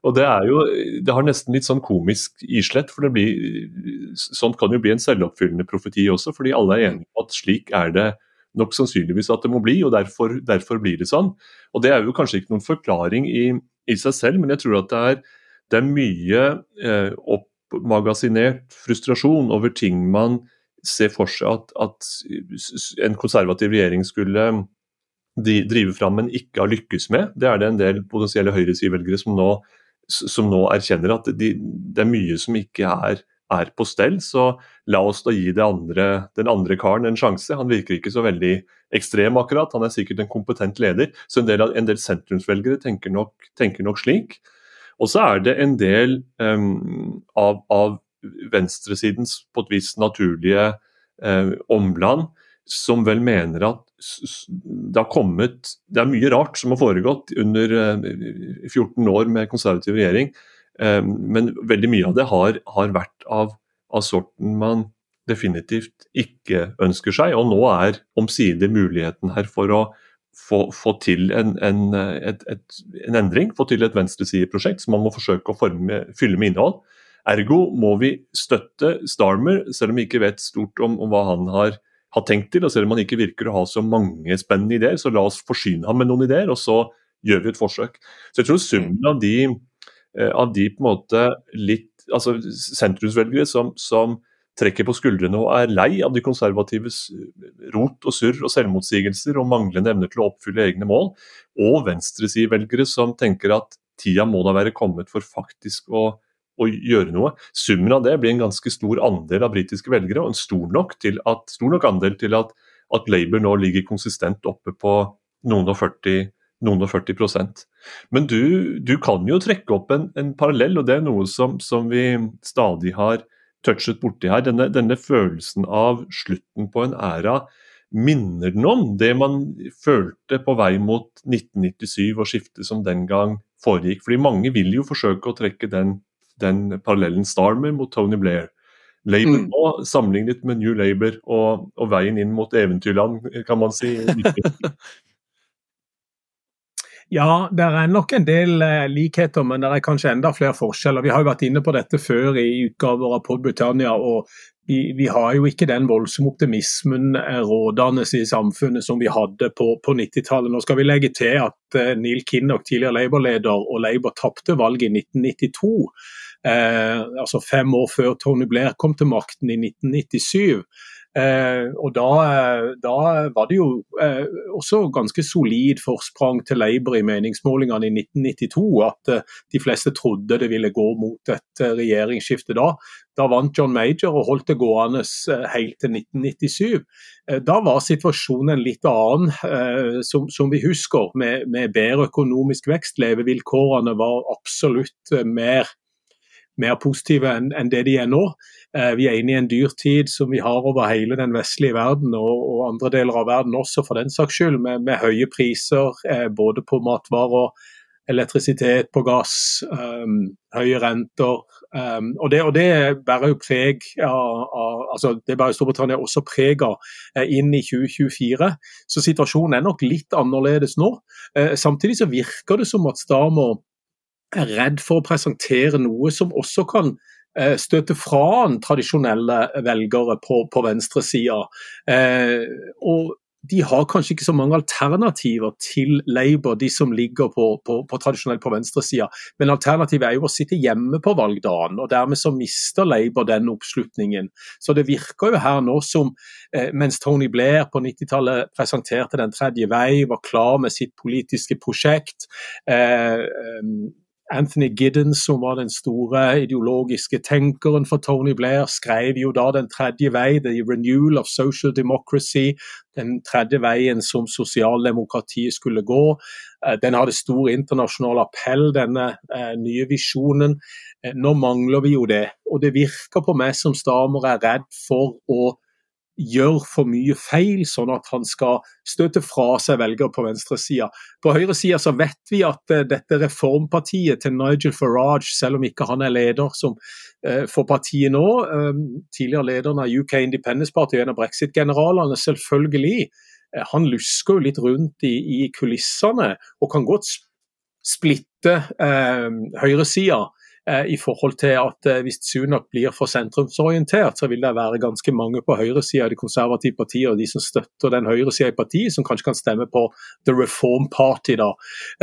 Og 0.04 0.16
Det 0.18 0.26
er 0.28 0.48
jo, 0.50 0.64
det 1.06 1.16
har 1.16 1.26
nesten 1.26 1.56
litt 1.56 1.68
sånn 1.68 1.84
komisk 1.84 2.44
islett, 2.44 2.92
for 2.92 3.08
det 3.08 3.14
blir, 3.16 3.70
sånt 4.16 4.60
kan 4.60 4.74
jo 4.74 4.82
bli 4.84 4.94
en 4.96 5.02
selvoppfyllende 5.02 5.68
profeti 5.70 6.10
også, 6.12 6.36
fordi 6.36 6.54
alle 6.58 6.78
er 6.78 6.90
enige 6.90 7.08
om 7.08 7.24
at 7.24 7.36
slik 7.36 7.72
er 7.78 7.96
det 7.96 8.10
nok 8.60 8.76
sannsynligvis 8.76 9.32
at 9.32 9.46
det 9.46 9.52
må 9.54 9.62
bli, 9.64 9.78
og 9.88 9.94
derfor, 9.96 10.40
derfor 10.44 10.82
blir 10.84 10.98
det 11.00 11.08
sånn. 11.08 11.32
Og 11.72 11.84
Det 11.84 11.94
er 11.94 12.04
jo 12.04 12.16
kanskje 12.16 12.42
ikke 12.42 12.56
noen 12.56 12.66
forklaring 12.66 13.30
i, 13.30 13.46
i 13.88 13.96
seg 14.00 14.18
selv, 14.18 14.42
men 14.42 14.52
jeg 14.52 14.66
tror 14.66 14.82
at 14.82 14.92
det 14.92 15.04
er, 15.12 15.22
det 15.72 15.80
er 15.80 15.88
mye 15.88 16.42
eh, 16.84 17.14
oppmagasinert 17.38 18.66
frustrasjon 18.76 19.54
over 19.56 19.72
ting 19.72 20.04
man 20.12 20.42
ser 20.84 21.14
for 21.14 21.30
seg 21.30 21.48
at, 21.48 21.72
at 21.80 23.06
en 23.06 23.16
konservativ 23.16 23.72
regjering 23.72 24.04
skulle 24.08 24.48
de 25.46 25.62
driver 25.70 25.96
fram, 25.98 26.18
men 26.20 26.32
ikke 26.34 26.64
har 26.64 26.72
lykkes 26.72 27.10
med. 27.14 27.34
Det 27.40 27.50
er 27.50 27.62
det 27.62 27.70
en 27.72 27.82
del 27.82 28.02
potensielle 28.10 28.54
høyresidevelgere 28.56 29.20
som, 29.22 29.40
som 30.08 30.50
nå 30.52 30.64
erkjenner 30.74 31.16
at 31.18 31.30
de, 31.38 31.54
det 31.58 32.04
er 32.04 32.10
mye 32.10 32.38
som 32.42 32.58
ikke 32.60 32.90
er, 33.10 33.24
er, 33.52 33.72
på 33.76 33.88
stell. 33.88 34.20
Så 34.24 34.52
la 34.92 35.02
oss 35.08 35.24
da 35.26 35.34
gi 35.36 35.54
andre, 35.62 36.08
den 36.40 36.52
andre 36.52 36.78
karen 36.80 37.10
en 37.10 37.20
sjanse. 37.20 37.56
Han 37.58 37.72
virker 37.72 37.98
ikke 37.98 38.14
så 38.14 38.26
veldig 38.26 38.56
ekstrem 38.96 39.40
akkurat, 39.40 39.72
han 39.76 39.88
er 39.88 39.94
sikkert 39.94 40.24
en 40.24 40.32
kompetent 40.32 40.82
leder. 40.84 41.12
Så 41.32 41.42
en 41.42 41.50
del, 41.50 41.64
en 41.64 41.88
del 41.88 42.00
sentrumsvelgere 42.02 42.82
tenker 42.84 43.14
nok, 43.14 43.52
tenker 43.60 43.88
nok, 43.88 44.02
slik. 44.02 44.40
Og 45.02 45.10
så 45.10 45.24
er 45.24 45.46
det 45.46 45.58
en 45.64 45.78
del 45.80 46.20
um, 46.44 47.22
av, 47.40 47.64
av 47.74 47.98
venstresidens 48.52 49.40
på 49.54 49.64
et 49.64 49.72
vis 49.78 49.96
naturlige 49.98 50.68
uh, 51.26 51.54
omland 51.74 52.28
som 52.70 53.06
vel 53.08 53.24
mener 53.24 53.66
at 53.66 53.82
det 54.02 55.00
har 55.00 55.10
kommet 55.12 55.76
Det 55.88 56.02
er 56.02 56.10
mye 56.10 56.32
rart 56.34 56.58
som 56.60 56.74
har 56.74 56.80
foregått 56.82 57.34
under 57.40 57.74
14 58.68 58.74
eh, 58.74 59.12
år 59.12 59.32
med 59.32 59.50
konservativ 59.52 59.98
regjering, 59.98 60.32
eh, 60.80 61.02
men 61.06 61.52
veldig 61.70 61.92
mye 61.92 62.08
av 62.10 62.16
det 62.18 62.28
har, 62.32 62.62
har 62.76 62.96
vært 62.96 63.28
av, 63.30 63.54
av, 63.94 64.06
sorten 64.06 64.58
man 64.62 64.88
definitivt 65.30 66.08
ikke 66.18 66.72
ønsker 66.82 67.16
seg. 67.16 67.36
Og 67.38 67.52
nå 67.52 67.60
er 67.72 68.02
omsider 68.20 68.72
muligheten 68.74 69.36
her 69.36 69.50
for 69.50 69.74
å 69.76 69.82
få, 70.38 70.64
få 70.76 70.96
til 71.04 71.32
en, 71.36 71.54
en, 71.64 71.84
et, 71.94 72.42
et, 72.50 72.82
en, 73.06 73.20
endring, 73.20 73.54
få 73.56 73.68
til 73.70 73.86
et 73.86 73.96
venstresideprosjekt 73.96 74.84
som 74.84 74.96
man 74.96 75.06
må 75.06 75.14
forsøke 75.14 75.54
å 75.54 75.60
forme, 75.60 76.06
fylle 76.18 76.40
med 76.42 76.54
innhold. 76.54 76.82
Ergo 77.30 77.68
må 77.78 77.94
vi 78.02 78.16
støtte 78.34 78.96
Starmer, 79.10 79.68
selv 79.76 79.94
om 79.94 80.02
vi 80.02 80.08
ikke 80.08 80.24
vet 80.24 80.42
stort 80.42 80.82
om, 80.82 80.98
om 81.04 81.12
hva 81.12 81.28
han 81.30 81.50
har 81.54 81.78
har 82.16 82.26
tenkt 82.28 82.52
til. 82.54 82.66
og 82.66 82.74
Selv 82.74 82.88
om 82.88 82.96
han 82.96 83.04
ikke 83.04 83.20
virker 83.20 83.50
å 83.50 83.60
ha 83.60 83.66
så 83.70 83.84
mange 83.86 84.38
spennende 84.40 84.78
ideer, 84.80 84.98
så 85.00 85.12
la 85.14 85.24
oss 85.28 85.42
forsyne 85.48 85.88
ham 85.88 86.02
med 86.02 86.12
noen 86.12 86.28
ideer, 86.28 86.52
og 86.52 86.60
så 86.60 86.84
gjør 87.28 87.46
vi 87.46 87.54
et 87.54 87.60
forsøk. 87.60 88.00
Så 88.32 88.42
jeg 88.42 88.50
tror 88.50 88.62
summen 88.62 89.08
av 89.08 89.22
de, 89.22 89.36
eh, 90.18 90.32
av 90.32 90.54
de 90.54 90.68
på 90.74 90.82
en 90.82 90.90
måte 90.90 91.24
litt 91.54 91.90
altså 92.12 92.36
sentrumsvelgere 92.42 93.46
som, 93.48 93.72
som 93.78 94.18
trekker 94.60 94.86
på 94.88 94.96
skuldrene 94.98 95.40
og 95.40 95.52
er 95.56 95.72
lei 95.72 96.02
av 96.04 96.12
de 96.16 96.24
konservatives 96.24 97.06
rot 97.76 98.04
og 98.04 98.16
surr 98.16 98.42
og 98.44 98.52
selvmotsigelser 98.52 99.38
og 99.40 99.48
manglende 99.48 99.94
evne 99.94 100.10
til 100.12 100.24
å 100.24 100.32
oppfylle 100.32 100.66
egne 100.66 100.88
mål, 100.90 101.14
og 101.62 101.86
venstresidevelgere 101.88 102.86
som 102.90 103.16
tenker 103.18 103.56
at 103.56 103.78
tida 104.02 104.26
må 104.28 104.44
da 104.46 104.56
være 104.58 104.74
kommet 104.76 105.12
for 105.12 105.24
faktisk 105.24 105.92
å 105.94 106.10
å 106.60 106.68
gjøre 106.68 107.14
noe. 107.14 107.34
Summen 107.58 107.96
av 107.96 108.04
det 108.06 108.18
blir 108.22 108.34
en 108.34 108.46
ganske 108.46 108.74
stor 108.74 109.02
andel 109.06 109.46
av 109.48 109.54
britiske 109.56 109.92
velgere, 109.94 110.24
og 110.24 110.34
en 110.34 110.38
stor 110.38 110.68
nok, 110.74 110.98
at, 111.00 111.48
stor 111.52 111.74
nok 111.74 111.88
andel 111.88 112.18
til 112.20 112.38
at, 112.38 112.54
at, 112.96 113.10
Labour 113.12 113.44
nå 113.44 113.56
ligger 113.62 113.88
konsistent 113.88 114.46
oppe 114.50 114.76
på 114.76 114.96
noen 115.52 115.72
og 115.72 115.80
40, 115.80 116.30
noen 116.68 116.86
og 116.86 116.92
40% 116.92 117.64
Men 118.14 118.28
du, 118.30 118.78
du, 118.80 118.98
kan 119.02 119.26
jo 119.28 119.40
trekke 119.42 119.74
opp 119.74 119.94
en, 119.96 120.10
en, 120.20 120.36
parallell, 120.38 120.78
og 120.82 120.90
det 120.90 121.00
er 121.00 121.06
noe 121.06 121.26
som, 121.30 121.58
som 121.64 121.90
vi 121.90 122.06
stadig 122.46 122.94
har 122.98 123.26
touchet 123.66 124.02
borti 124.02 124.30
her. 124.30 124.44
Denne, 124.46 124.70
denne 124.74 124.98
følelsen 124.98 125.66
av 125.66 126.06
slutten 126.14 126.70
på 126.74 126.86
en 126.86 126.96
æra 126.98 127.42
minner 127.92 128.54
den 128.56 128.66
om 128.66 128.84
det 128.98 129.12
man 129.20 129.42
følte 129.84 130.40
på 130.46 130.56
vei 130.56 130.78
mot 130.80 131.10
1997 131.26 132.14
og 132.16 132.30
skiftet 132.30 132.68
som 132.68 132.86
den 132.86 133.04
gang 133.10 133.40
foregikk. 133.64 134.06
Fordi 134.06 134.22
mange 134.22 134.54
vil 134.56 134.72
jo 134.78 134.86
forsøke 134.88 135.32
å 135.32 135.38
trekke 135.38 135.70
den 135.72 136.00
den 136.42 136.80
parallellen 136.82 137.28
Starmer 137.28 137.74
mot 137.76 137.92
Tony 137.94 138.20
Blair. 138.20 138.50
Labour 139.10 139.40
mm. 139.40 139.48
nå, 139.50 139.86
sammenlignet 139.88 140.44
med 140.46 140.60
New 140.62 140.76
Labour 140.78 141.16
og, 141.26 141.72
og, 141.74 141.88
veien 141.90 142.20
inn 142.22 142.36
mot 142.38 142.54
eventyrland, 142.54 143.24
kan 143.48 143.62
man 143.62 143.74
si. 143.74 143.96
ja, 147.12 147.50
det 147.52 147.66
er 147.68 147.92
nok 147.92 148.14
en 148.16 148.26
del 148.28 148.64
eh, 148.64 148.88
likheter, 148.92 149.44
men 149.48 149.64
det 149.64 149.72
er 149.76 149.84
kanskje 149.84 150.14
enda 150.14 150.32
flere 150.36 150.56
forskjeller. 150.56 151.04
Vi 151.04 151.12
har 151.12 151.24
jo 151.24 151.28
vært 151.28 151.44
inne 151.48 151.64
på 151.64 151.74
dette 151.76 152.00
før 152.00 152.40
i 152.40 152.48
utgaver 152.70 153.18
av 153.18 153.26
Podbritannia, 153.26 153.92
og 153.92 154.32
vi, 154.70 154.94
vi, 154.96 155.10
har 155.12 155.34
jo 155.36 155.44
ikke 155.50 155.68
den 155.68 155.90
voldsomme 155.90 156.32
optimismen 156.32 157.18
eh, 157.20 157.42
rådende 157.44 158.06
i 158.16 158.24
samfunnet 158.30 158.86
som 158.88 159.02
vi 159.02 159.12
hadde 159.12 159.52
på, 159.58 159.74
på 159.84 159.98
90-tallet. 160.00 160.54
Nå 160.54 160.64
skal 160.64 160.80
vi 160.80 160.88
legge 160.88 161.12
til 161.18 161.42
at 161.44 161.80
uh, 161.80 161.94
Neil 162.00 162.24
Kinnock, 162.24 162.64
tidligere 162.70 162.96
Labour-leder, 163.02 163.68
og 163.68 163.84
Labour 163.84 164.16
tapte 164.16 164.56
valget 164.60 164.88
i 164.88 165.04
1992 165.04 165.74
eh, 166.48 167.02
altså 167.20 167.42
fem 167.44 167.74
år 167.76 167.90
før 167.96 168.16
Tony 168.22 168.48
Blair 168.50 168.76
kom 168.80 168.96
til 168.98 169.10
makten 169.12 169.52
i 169.52 169.60
1997. 169.60 170.64
Eh, 171.12 171.68
og 171.76 171.92
da, 171.92 172.08
da, 172.80 172.98
var 173.36 173.50
det 173.50 173.58
jo 173.58 173.68
eh, 174.00 174.24
også 174.56 174.86
ganske 174.96 175.24
solid 175.28 175.82
forsprang 175.84 176.40
til 176.48 176.62
Labour 176.62 176.96
i 176.96 177.04
meningsmålingene 177.04 177.90
i 177.90 178.04
1992. 178.06 178.64
At 178.88 179.12
eh, 179.12 179.40
de 179.52 179.60
fleste 179.60 179.92
trodde 179.98 180.40
det 180.40 180.48
ville 180.54 180.72
gå 180.72 180.88
mot 181.02 181.34
et 181.34 181.64
eh, 181.64 181.74
regjeringsskifte 181.82 182.56
da. 182.56 182.72
Da 183.20 183.28
vant 183.28 183.58
John 183.58 183.76
Major 183.76 184.16
og 184.16 184.30
holdt 184.30 184.54
det 184.54 184.58
gående 184.62 185.04
eh, 185.04 185.44
helt 185.52 185.76
til 185.84 186.00
1997. 186.00 186.80
Eh, 187.28 187.44
da 187.44 187.60
var 187.66 187.84
situasjonen 187.84 188.56
en 188.56 188.64
litt 188.64 188.88
annen, 188.88 189.36
som, 190.08 190.30
som 190.32 190.50
vi 190.52 190.62
husker, 190.64 191.12
med, 191.20 191.50
med 191.52 191.76
bedre 191.76 192.08
økonomisk 192.08 192.72
vekst. 192.72 193.02
Levevilkårene 193.04 193.98
var 194.00 194.24
absolutt 194.32 195.16
mer 195.28 195.68
mer 196.62 196.78
positive 196.82 197.30
enn 197.30 197.52
en 197.58 197.72
det 197.72 197.84
de 197.88 197.98
er 198.04 198.10
nå. 198.12 198.22
Eh, 198.78 198.94
vi 199.00 199.10
er 199.10 199.20
inne 199.20 199.34
i 199.36 199.40
en 199.40 199.50
dyrtid 199.52 200.12
som 200.12 200.32
vi 200.32 200.42
har 200.44 200.68
over 200.68 200.88
hele 200.90 201.18
den 201.20 201.34
vestlige 201.36 201.76
verden, 201.76 202.16
og, 202.16 202.46
og 202.54 202.64
andre 202.70 202.94
deler 202.98 203.22
av 203.22 203.30
verden 203.30 203.58
også 203.58 203.84
for 203.88 204.00
den 204.00 204.14
saks 204.14 204.40
skyld, 204.40 204.62
med, 204.64 204.86
med 204.88 205.02
høye 205.04 205.28
priser 205.34 205.92
eh, 206.08 206.28
både 206.32 206.64
på 206.68 206.80
matvarer, 206.86 207.52
elektrisitet, 208.10 208.90
på 208.94 209.04
gass, 209.06 209.34
um, 209.72 210.32
høye 210.56 210.80
renter. 210.82 211.42
Um, 211.72 212.12
og, 212.20 212.32
det, 212.34 212.42
og, 212.44 212.54
det, 212.56 212.68
bærer 213.06 213.32
jo 213.32 213.38
preg 213.40 213.86
av, 214.04 214.42
av 214.52 214.82
altså 214.96 215.14
det 215.28 215.38
bærer 215.40 215.56
Storbritannia 215.56 216.00
også 216.02 216.24
preg 216.28 216.66
av 216.66 216.76
eh, 217.16 217.30
inn 217.38 217.54
i 217.56 217.62
2024. 217.64 218.50
Så 218.92 219.04
situasjonen 219.06 219.60
er 219.60 219.66
nok 219.66 219.86
litt 219.86 220.18
annerledes 220.18 220.76
nå. 220.82 220.94
Eh, 221.38 221.54
samtidig 221.60 222.02
så 222.02 222.10
virker 222.12 222.60
det 222.60 222.68
som 222.68 222.90
at 222.92 223.00
Stamer 223.00 223.62
er 224.36 224.54
redd 224.58 224.84
for 224.84 225.02
å 225.02 225.06
presentere 225.06 225.80
noe 225.82 226.12
som 226.14 226.32
også 226.38 226.66
kan 226.70 226.94
eh, 227.38 227.58
støte 227.60 227.96
fra 227.98 228.46
en 228.46 228.60
tradisjonelle 228.64 229.42
velgere 229.66 230.18
på, 230.24 230.46
på 230.52 230.64
venstresida. 230.68 231.42
Eh, 231.92 232.46
og 232.82 233.18
de 233.50 233.62
har 233.66 233.88
kanskje 233.90 234.14
ikke 234.14 234.26
så 234.28 234.36
mange 234.38 234.54
alternativer 234.60 235.54
til 235.62 236.02
Labour, 236.06 236.56
de 236.62 236.70
som 236.70 236.92
ligger 236.94 237.32
på, 237.34 237.46
på, 237.66 237.78
på 237.90 238.00
tradisjonelt 238.04 238.42
på 238.44 238.52
venstresida. 238.54 239.08
Men 239.42 239.54
alternativet 239.56 240.08
er 240.08 240.18
jo 240.20 240.28
å 240.28 240.32
sitte 240.32 240.60
hjemme 240.62 241.02
på 241.02 241.16
valgdagen, 241.18 241.80
og 241.82 241.90
dermed 241.90 242.22
så 242.22 242.34
mister 242.36 242.86
Labour 242.86 243.26
den 243.30 243.50
oppslutningen. 243.50 244.30
Så 244.62 244.76
det 244.78 244.86
virker 244.90 245.34
jo 245.34 245.42
her 245.42 245.64
nå 245.66 245.80
som 245.86 246.14
eh, 246.54 246.70
mens 246.74 247.02
Tony 247.02 247.32
Blair 247.34 247.66
på 247.74 247.82
90-tallet 247.82 248.54
presenterte 248.58 249.18
Den 249.22 249.34
tredje 249.34 249.70
vei, 249.72 250.04
var 250.10 250.22
klar 250.26 250.62
med 250.62 250.74
sitt 250.74 250.94
politiske 251.02 251.58
prosjekt. 251.62 252.30
Eh, 252.70 253.26
Anthony 254.32 254.70
Giddens, 254.76 255.26
som 255.26 255.42
var 255.42 255.56
den 255.56 255.70
store 255.70 256.42
ideologiske 256.44 257.20
tenkeren 257.20 257.86
for 257.86 257.98
Tony 257.98 258.32
Blair, 258.32 258.66
skrev 258.66 259.18
jo 259.18 259.32
da 259.32 259.52
Den 259.52 259.70
tredje 259.70 260.14
vei, 260.14 260.40
The 260.40 260.64
Renewal 260.70 261.18
of 261.18 261.28
Social 261.28 261.76
Democracy, 261.76 262.54
den 262.96 263.22
tredje 263.24 263.62
veien 263.62 264.02
som 264.02 264.28
sosialdemokratiet 264.28 265.54
skulle 265.54 265.84
gå. 265.84 266.20
Eh, 266.68 266.78
den 266.82 266.94
hadde 266.94 267.12
stor 267.12 267.50
internasjonal 267.50 268.24
appell, 268.24 268.72
denne 268.74 269.18
eh, 269.36 269.56
nye 269.60 269.88
visjonen. 269.90 270.60
Eh, 271.04 271.14
nå 271.16 271.34
mangler 271.34 271.84
vi 271.84 271.94
jo 271.94 272.06
det. 272.06 272.30
Og 272.52 272.62
det 272.62 272.74
virker 272.74 273.26
på 273.26 273.36
meg 273.36 273.56
som 273.56 273.76
Stamer 273.76 274.28
er 274.34 274.42
redd 274.44 274.68
for 274.88 275.18
å 275.28 275.54
gjør 276.20 276.60
for 276.68 276.90
mye 276.90 277.16
feil, 277.18 277.64
sånn 277.68 277.92
at 277.94 278.08
han 278.12 278.26
skal 278.28 278.60
støte 278.88 279.24
fra 279.24 279.56
seg 279.64 279.80
velgere 279.82 280.12
på 280.14 280.26
venstresida. 280.26 280.90
På 281.24 281.34
høyresida 281.36 281.80
vet 281.98 282.34
vi 282.34 282.44
at 282.48 282.74
uh, 282.74 282.84
dette 282.88 283.20
reformpartiet 283.22 284.24
til 284.24 284.36
Nigel 284.38 284.76
Farage, 284.76 285.32
selv 285.36 285.60
om 285.60 285.68
ikke 285.68 285.88
han 285.90 286.04
er 286.06 286.14
leder 286.14 286.52
som, 286.58 286.76
uh, 287.28 287.46
for 287.52 287.68
partiet 287.70 288.14
nå, 288.14 288.26
um, 288.52 288.84
tidligere 289.16 289.48
lederen 289.48 289.82
av 289.84 289.92
UK 289.92 290.20
Independence 290.22 290.76
Party 290.76 291.02
en 291.02 291.14
av 291.14 291.20
brexit-generalene, 291.20 292.20
selvfølgelig, 292.20 293.10
han 293.74 293.84
lusker 293.84 294.38
jo 294.38 294.44
litt 294.46 294.60
rundt 294.64 295.04
i, 295.04 295.12
i 295.12 295.48
kulissene 295.52 296.30
og 296.64 296.70
kan 296.72 296.86
godt 296.88 297.10
splitte 297.84 298.54
høyresida 298.80 300.22
Eh, 300.22 300.41
i 300.70 300.98
forhold 301.02 301.40
til 301.42 301.56
at 301.58 301.88
eh, 301.90 302.02
hvis 302.06 302.20
Sunak 302.22 302.68
blir 302.70 302.94
for 302.94 303.10
sentrumsorientert, 303.10 304.20
så 304.20 304.28
vil 304.30 304.44
det 304.44 304.54
være 304.54 304.78
ganske 304.82 305.12
mange 305.16 305.42
på 305.42 305.56
høyresida 305.58 306.06
av 306.06 306.12
de 306.14 306.20
konservative 306.20 306.78
partiene 306.78 307.16
og 307.16 307.18
de 307.18 307.26
som 307.30 307.42
støtter 307.42 307.90
den 307.90 308.06
høyresida 308.06 308.52
i 308.52 308.56
partiet, 308.58 308.94
som 308.94 309.06
kanskje 309.08 309.26
kan 309.32 309.38
stemme 309.38 309.66
på 309.66 309.88
The 310.30 310.36
Reform 310.38 310.86
Party. 310.94 311.36
da. 311.42 311.50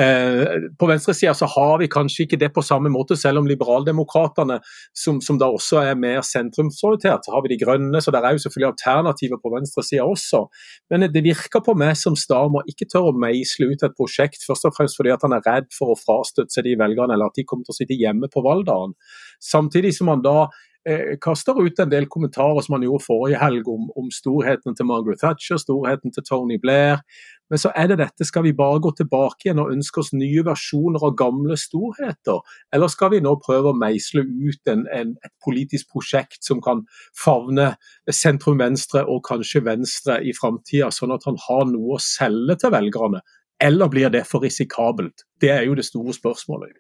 Eh, 0.03 0.67
på 0.79 0.89
venstresida 0.91 1.37
så 1.39 1.47
har 1.55 1.79
vi 1.79 1.91
kanskje 1.93 2.27
ikke 2.27 2.41
det 2.41 2.51
på 2.57 2.65
samme 2.67 2.91
måte, 2.91 3.17
selv 3.17 3.39
om 3.39 3.47
liberaldemokratene, 3.47 4.59
som, 4.91 5.21
som 5.23 5.39
da 5.39 5.47
også 5.55 5.85
er 5.85 5.95
mer 5.95 6.27
sentrumsorientert, 6.27 7.25
så 7.25 7.37
har 7.37 7.43
vi 7.43 7.49
De 7.49 7.57
grønne, 7.65 8.03
så 8.03 8.13
det 8.13 8.21
er 8.21 8.35
jo 8.37 8.43
selvfølgelig 8.43 8.73
alternativer 8.75 9.39
på 9.41 9.55
venstresida 9.55 10.05
også. 10.05 10.43
Men 10.91 11.07
det 11.15 11.23
virker 11.25 11.63
på 11.65 11.73
meg 11.79 11.95
som 11.97 12.17
Starmer 12.19 12.67
ikke 12.69 12.91
tør 12.93 13.09
å 13.09 13.17
meisle 13.17 13.71
ut 13.71 13.87
et 13.87 13.97
prosjekt, 13.97 14.43
først 14.45 14.67
og 14.69 14.75
fremst 14.77 14.99
fordi 14.99 15.15
at 15.15 15.25
han 15.25 15.33
er 15.33 15.47
redd 15.47 15.71
for 15.73 15.95
å 15.95 15.97
frastøtte 15.97 16.53
seg 16.53 16.67
de 16.67 16.75
velgerne, 16.77 17.15
eller 17.15 17.31
at 17.31 17.39
de 17.39 17.47
kommer 17.49 17.65
til 17.65 17.73
å 17.73 17.79
sitte 17.79 17.97
hjemme 17.97 18.29
på 18.29 18.43
valgdagen. 18.59 18.97
Samtidig 19.41 19.95
som 19.97 20.11
han 20.13 20.25
da 20.25 20.49
eh, 20.89 21.17
kaster 21.21 21.59
ut 21.61 21.79
en 21.79 21.91
del 21.91 22.07
kommentarer 22.11 22.61
som 22.65 22.77
han 22.77 22.87
gjorde 22.87 23.07
forrige 23.07 23.41
helg 23.41 23.69
om, 23.69 23.91
om, 23.97 24.11
storheten 24.11 24.77
til 24.77 24.89
Margaret 24.89 25.21
Thatcher, 25.23 25.59
storheten 25.61 26.13
til 26.13 26.25
Tony 26.27 26.59
Blair. 26.61 27.03
Men 27.51 27.59
så 27.59 27.71
er 27.77 27.89
det 27.89 27.99
dette, 28.03 28.27
skal 28.29 28.45
vi 28.45 28.53
bare 28.53 28.81
gå 28.85 28.91
tilbake 28.97 29.47
igjen 29.47 29.61
og 29.63 29.71
ønske 29.73 30.03
oss 30.03 30.11
nye 30.13 30.43
versjoner 30.45 31.05
av 31.07 31.15
gamle 31.17 31.57
storheter? 31.57 32.43
Eller 32.77 32.93
skal 32.93 33.15
vi 33.15 33.23
nå 33.25 33.39
prøve 33.41 33.73
å 33.73 33.79
meisle 33.79 34.27
ut 34.27 34.69
en, 34.69 34.85
en, 34.93 35.15
et 35.25 35.33
politisk 35.45 35.89
prosjekt 35.95 36.45
som 36.45 36.61
kan 36.65 36.85
favne 37.17 37.71
sentrum-venstre 38.05 39.07
og 39.09 39.25
kanskje 39.31 39.65
venstre 39.65 40.21
i 40.21 40.37
framtida, 40.37 40.91
sånn 40.93 41.17
at 41.17 41.25
han 41.29 41.41
har 41.49 41.65
noe 41.73 41.97
å 41.97 42.03
selge 42.03 42.59
til 42.61 42.75
velgerne? 42.77 43.25
Eller 43.65 43.89
blir 43.91 44.13
det 44.13 44.27
for 44.29 44.45
risikabelt? 44.45 45.25
Det 45.41 45.51
er 45.51 45.65
jo 45.67 45.75
det 45.75 45.89
store 45.89 46.13
spørsmålet. 46.15 46.77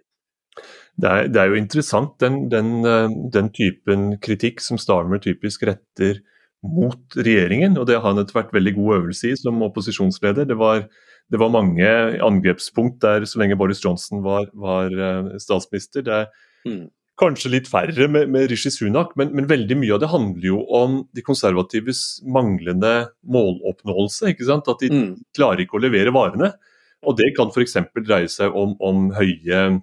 Det 0.98 1.10
er, 1.10 1.28
det 1.30 1.40
er, 1.40 1.52
jo 1.52 1.60
interessant 1.60 2.16
den, 2.22 2.48
den, 2.50 2.80
eh, 2.86 3.06
den, 3.34 3.52
typen 3.54 4.16
kritikk 4.24 4.62
som 4.64 4.80
Starmer 4.82 5.22
typisk 5.22 5.62
retter 5.68 6.18
mot 6.66 7.14
regjeringen, 7.14 7.76
og 7.78 7.86
det 7.86 8.00
har 8.00 8.08
han 8.08 8.18
etter 8.18 8.34
hvert 8.34 8.54
veldig 8.54 8.74
god 8.80 8.94
øvelse 8.96 9.30
i 9.30 9.36
som 9.38 9.62
opposisjonsleder. 9.62 10.48
Det 10.50 10.58
var, 10.58 10.88
det 11.30 11.38
var 11.38 11.54
mange 11.54 11.88
angrepspunkt 12.24 12.98
der 13.04 13.26
så 13.30 13.38
lenge 13.38 13.58
Boris 13.60 13.82
Johnson 13.84 14.24
var, 14.26 14.50
var 14.58 14.90
eh, 14.90 15.36
statsminister. 15.38 16.02
Det 16.02 16.16
er 16.16 16.26
mm. 16.66 16.82
kanskje 17.22 17.54
litt 17.54 17.70
færre 17.70 18.10
med, 18.10 18.26
med 18.34 18.50
Rishi 18.50 18.74
Sunak, 18.74 19.14
men, 19.20 19.30
men, 19.38 19.46
veldig 19.50 19.78
mye 19.78 19.94
av 19.94 20.02
det 20.02 20.10
handler 20.10 20.50
jo 20.50 20.64
om 20.80 21.04
de 21.14 21.22
konservatives 21.22 22.24
manglende 22.26 23.12
måloppnåelse. 23.22 24.34
ikke 24.34 24.50
sant? 24.50 24.66
At 24.66 24.82
de 24.82 24.90
mm. 24.90 25.12
klarer 25.38 25.62
ikke 25.62 25.78
å 25.78 25.86
levere 25.86 26.16
varene. 26.16 26.56
Og 27.06 27.14
det 27.20 27.30
kan 27.38 27.54
f.eks. 27.54 27.78
dreie 28.02 28.26
seg 28.32 28.50
om, 28.58 28.74
om 28.82 29.12
høye 29.14 29.78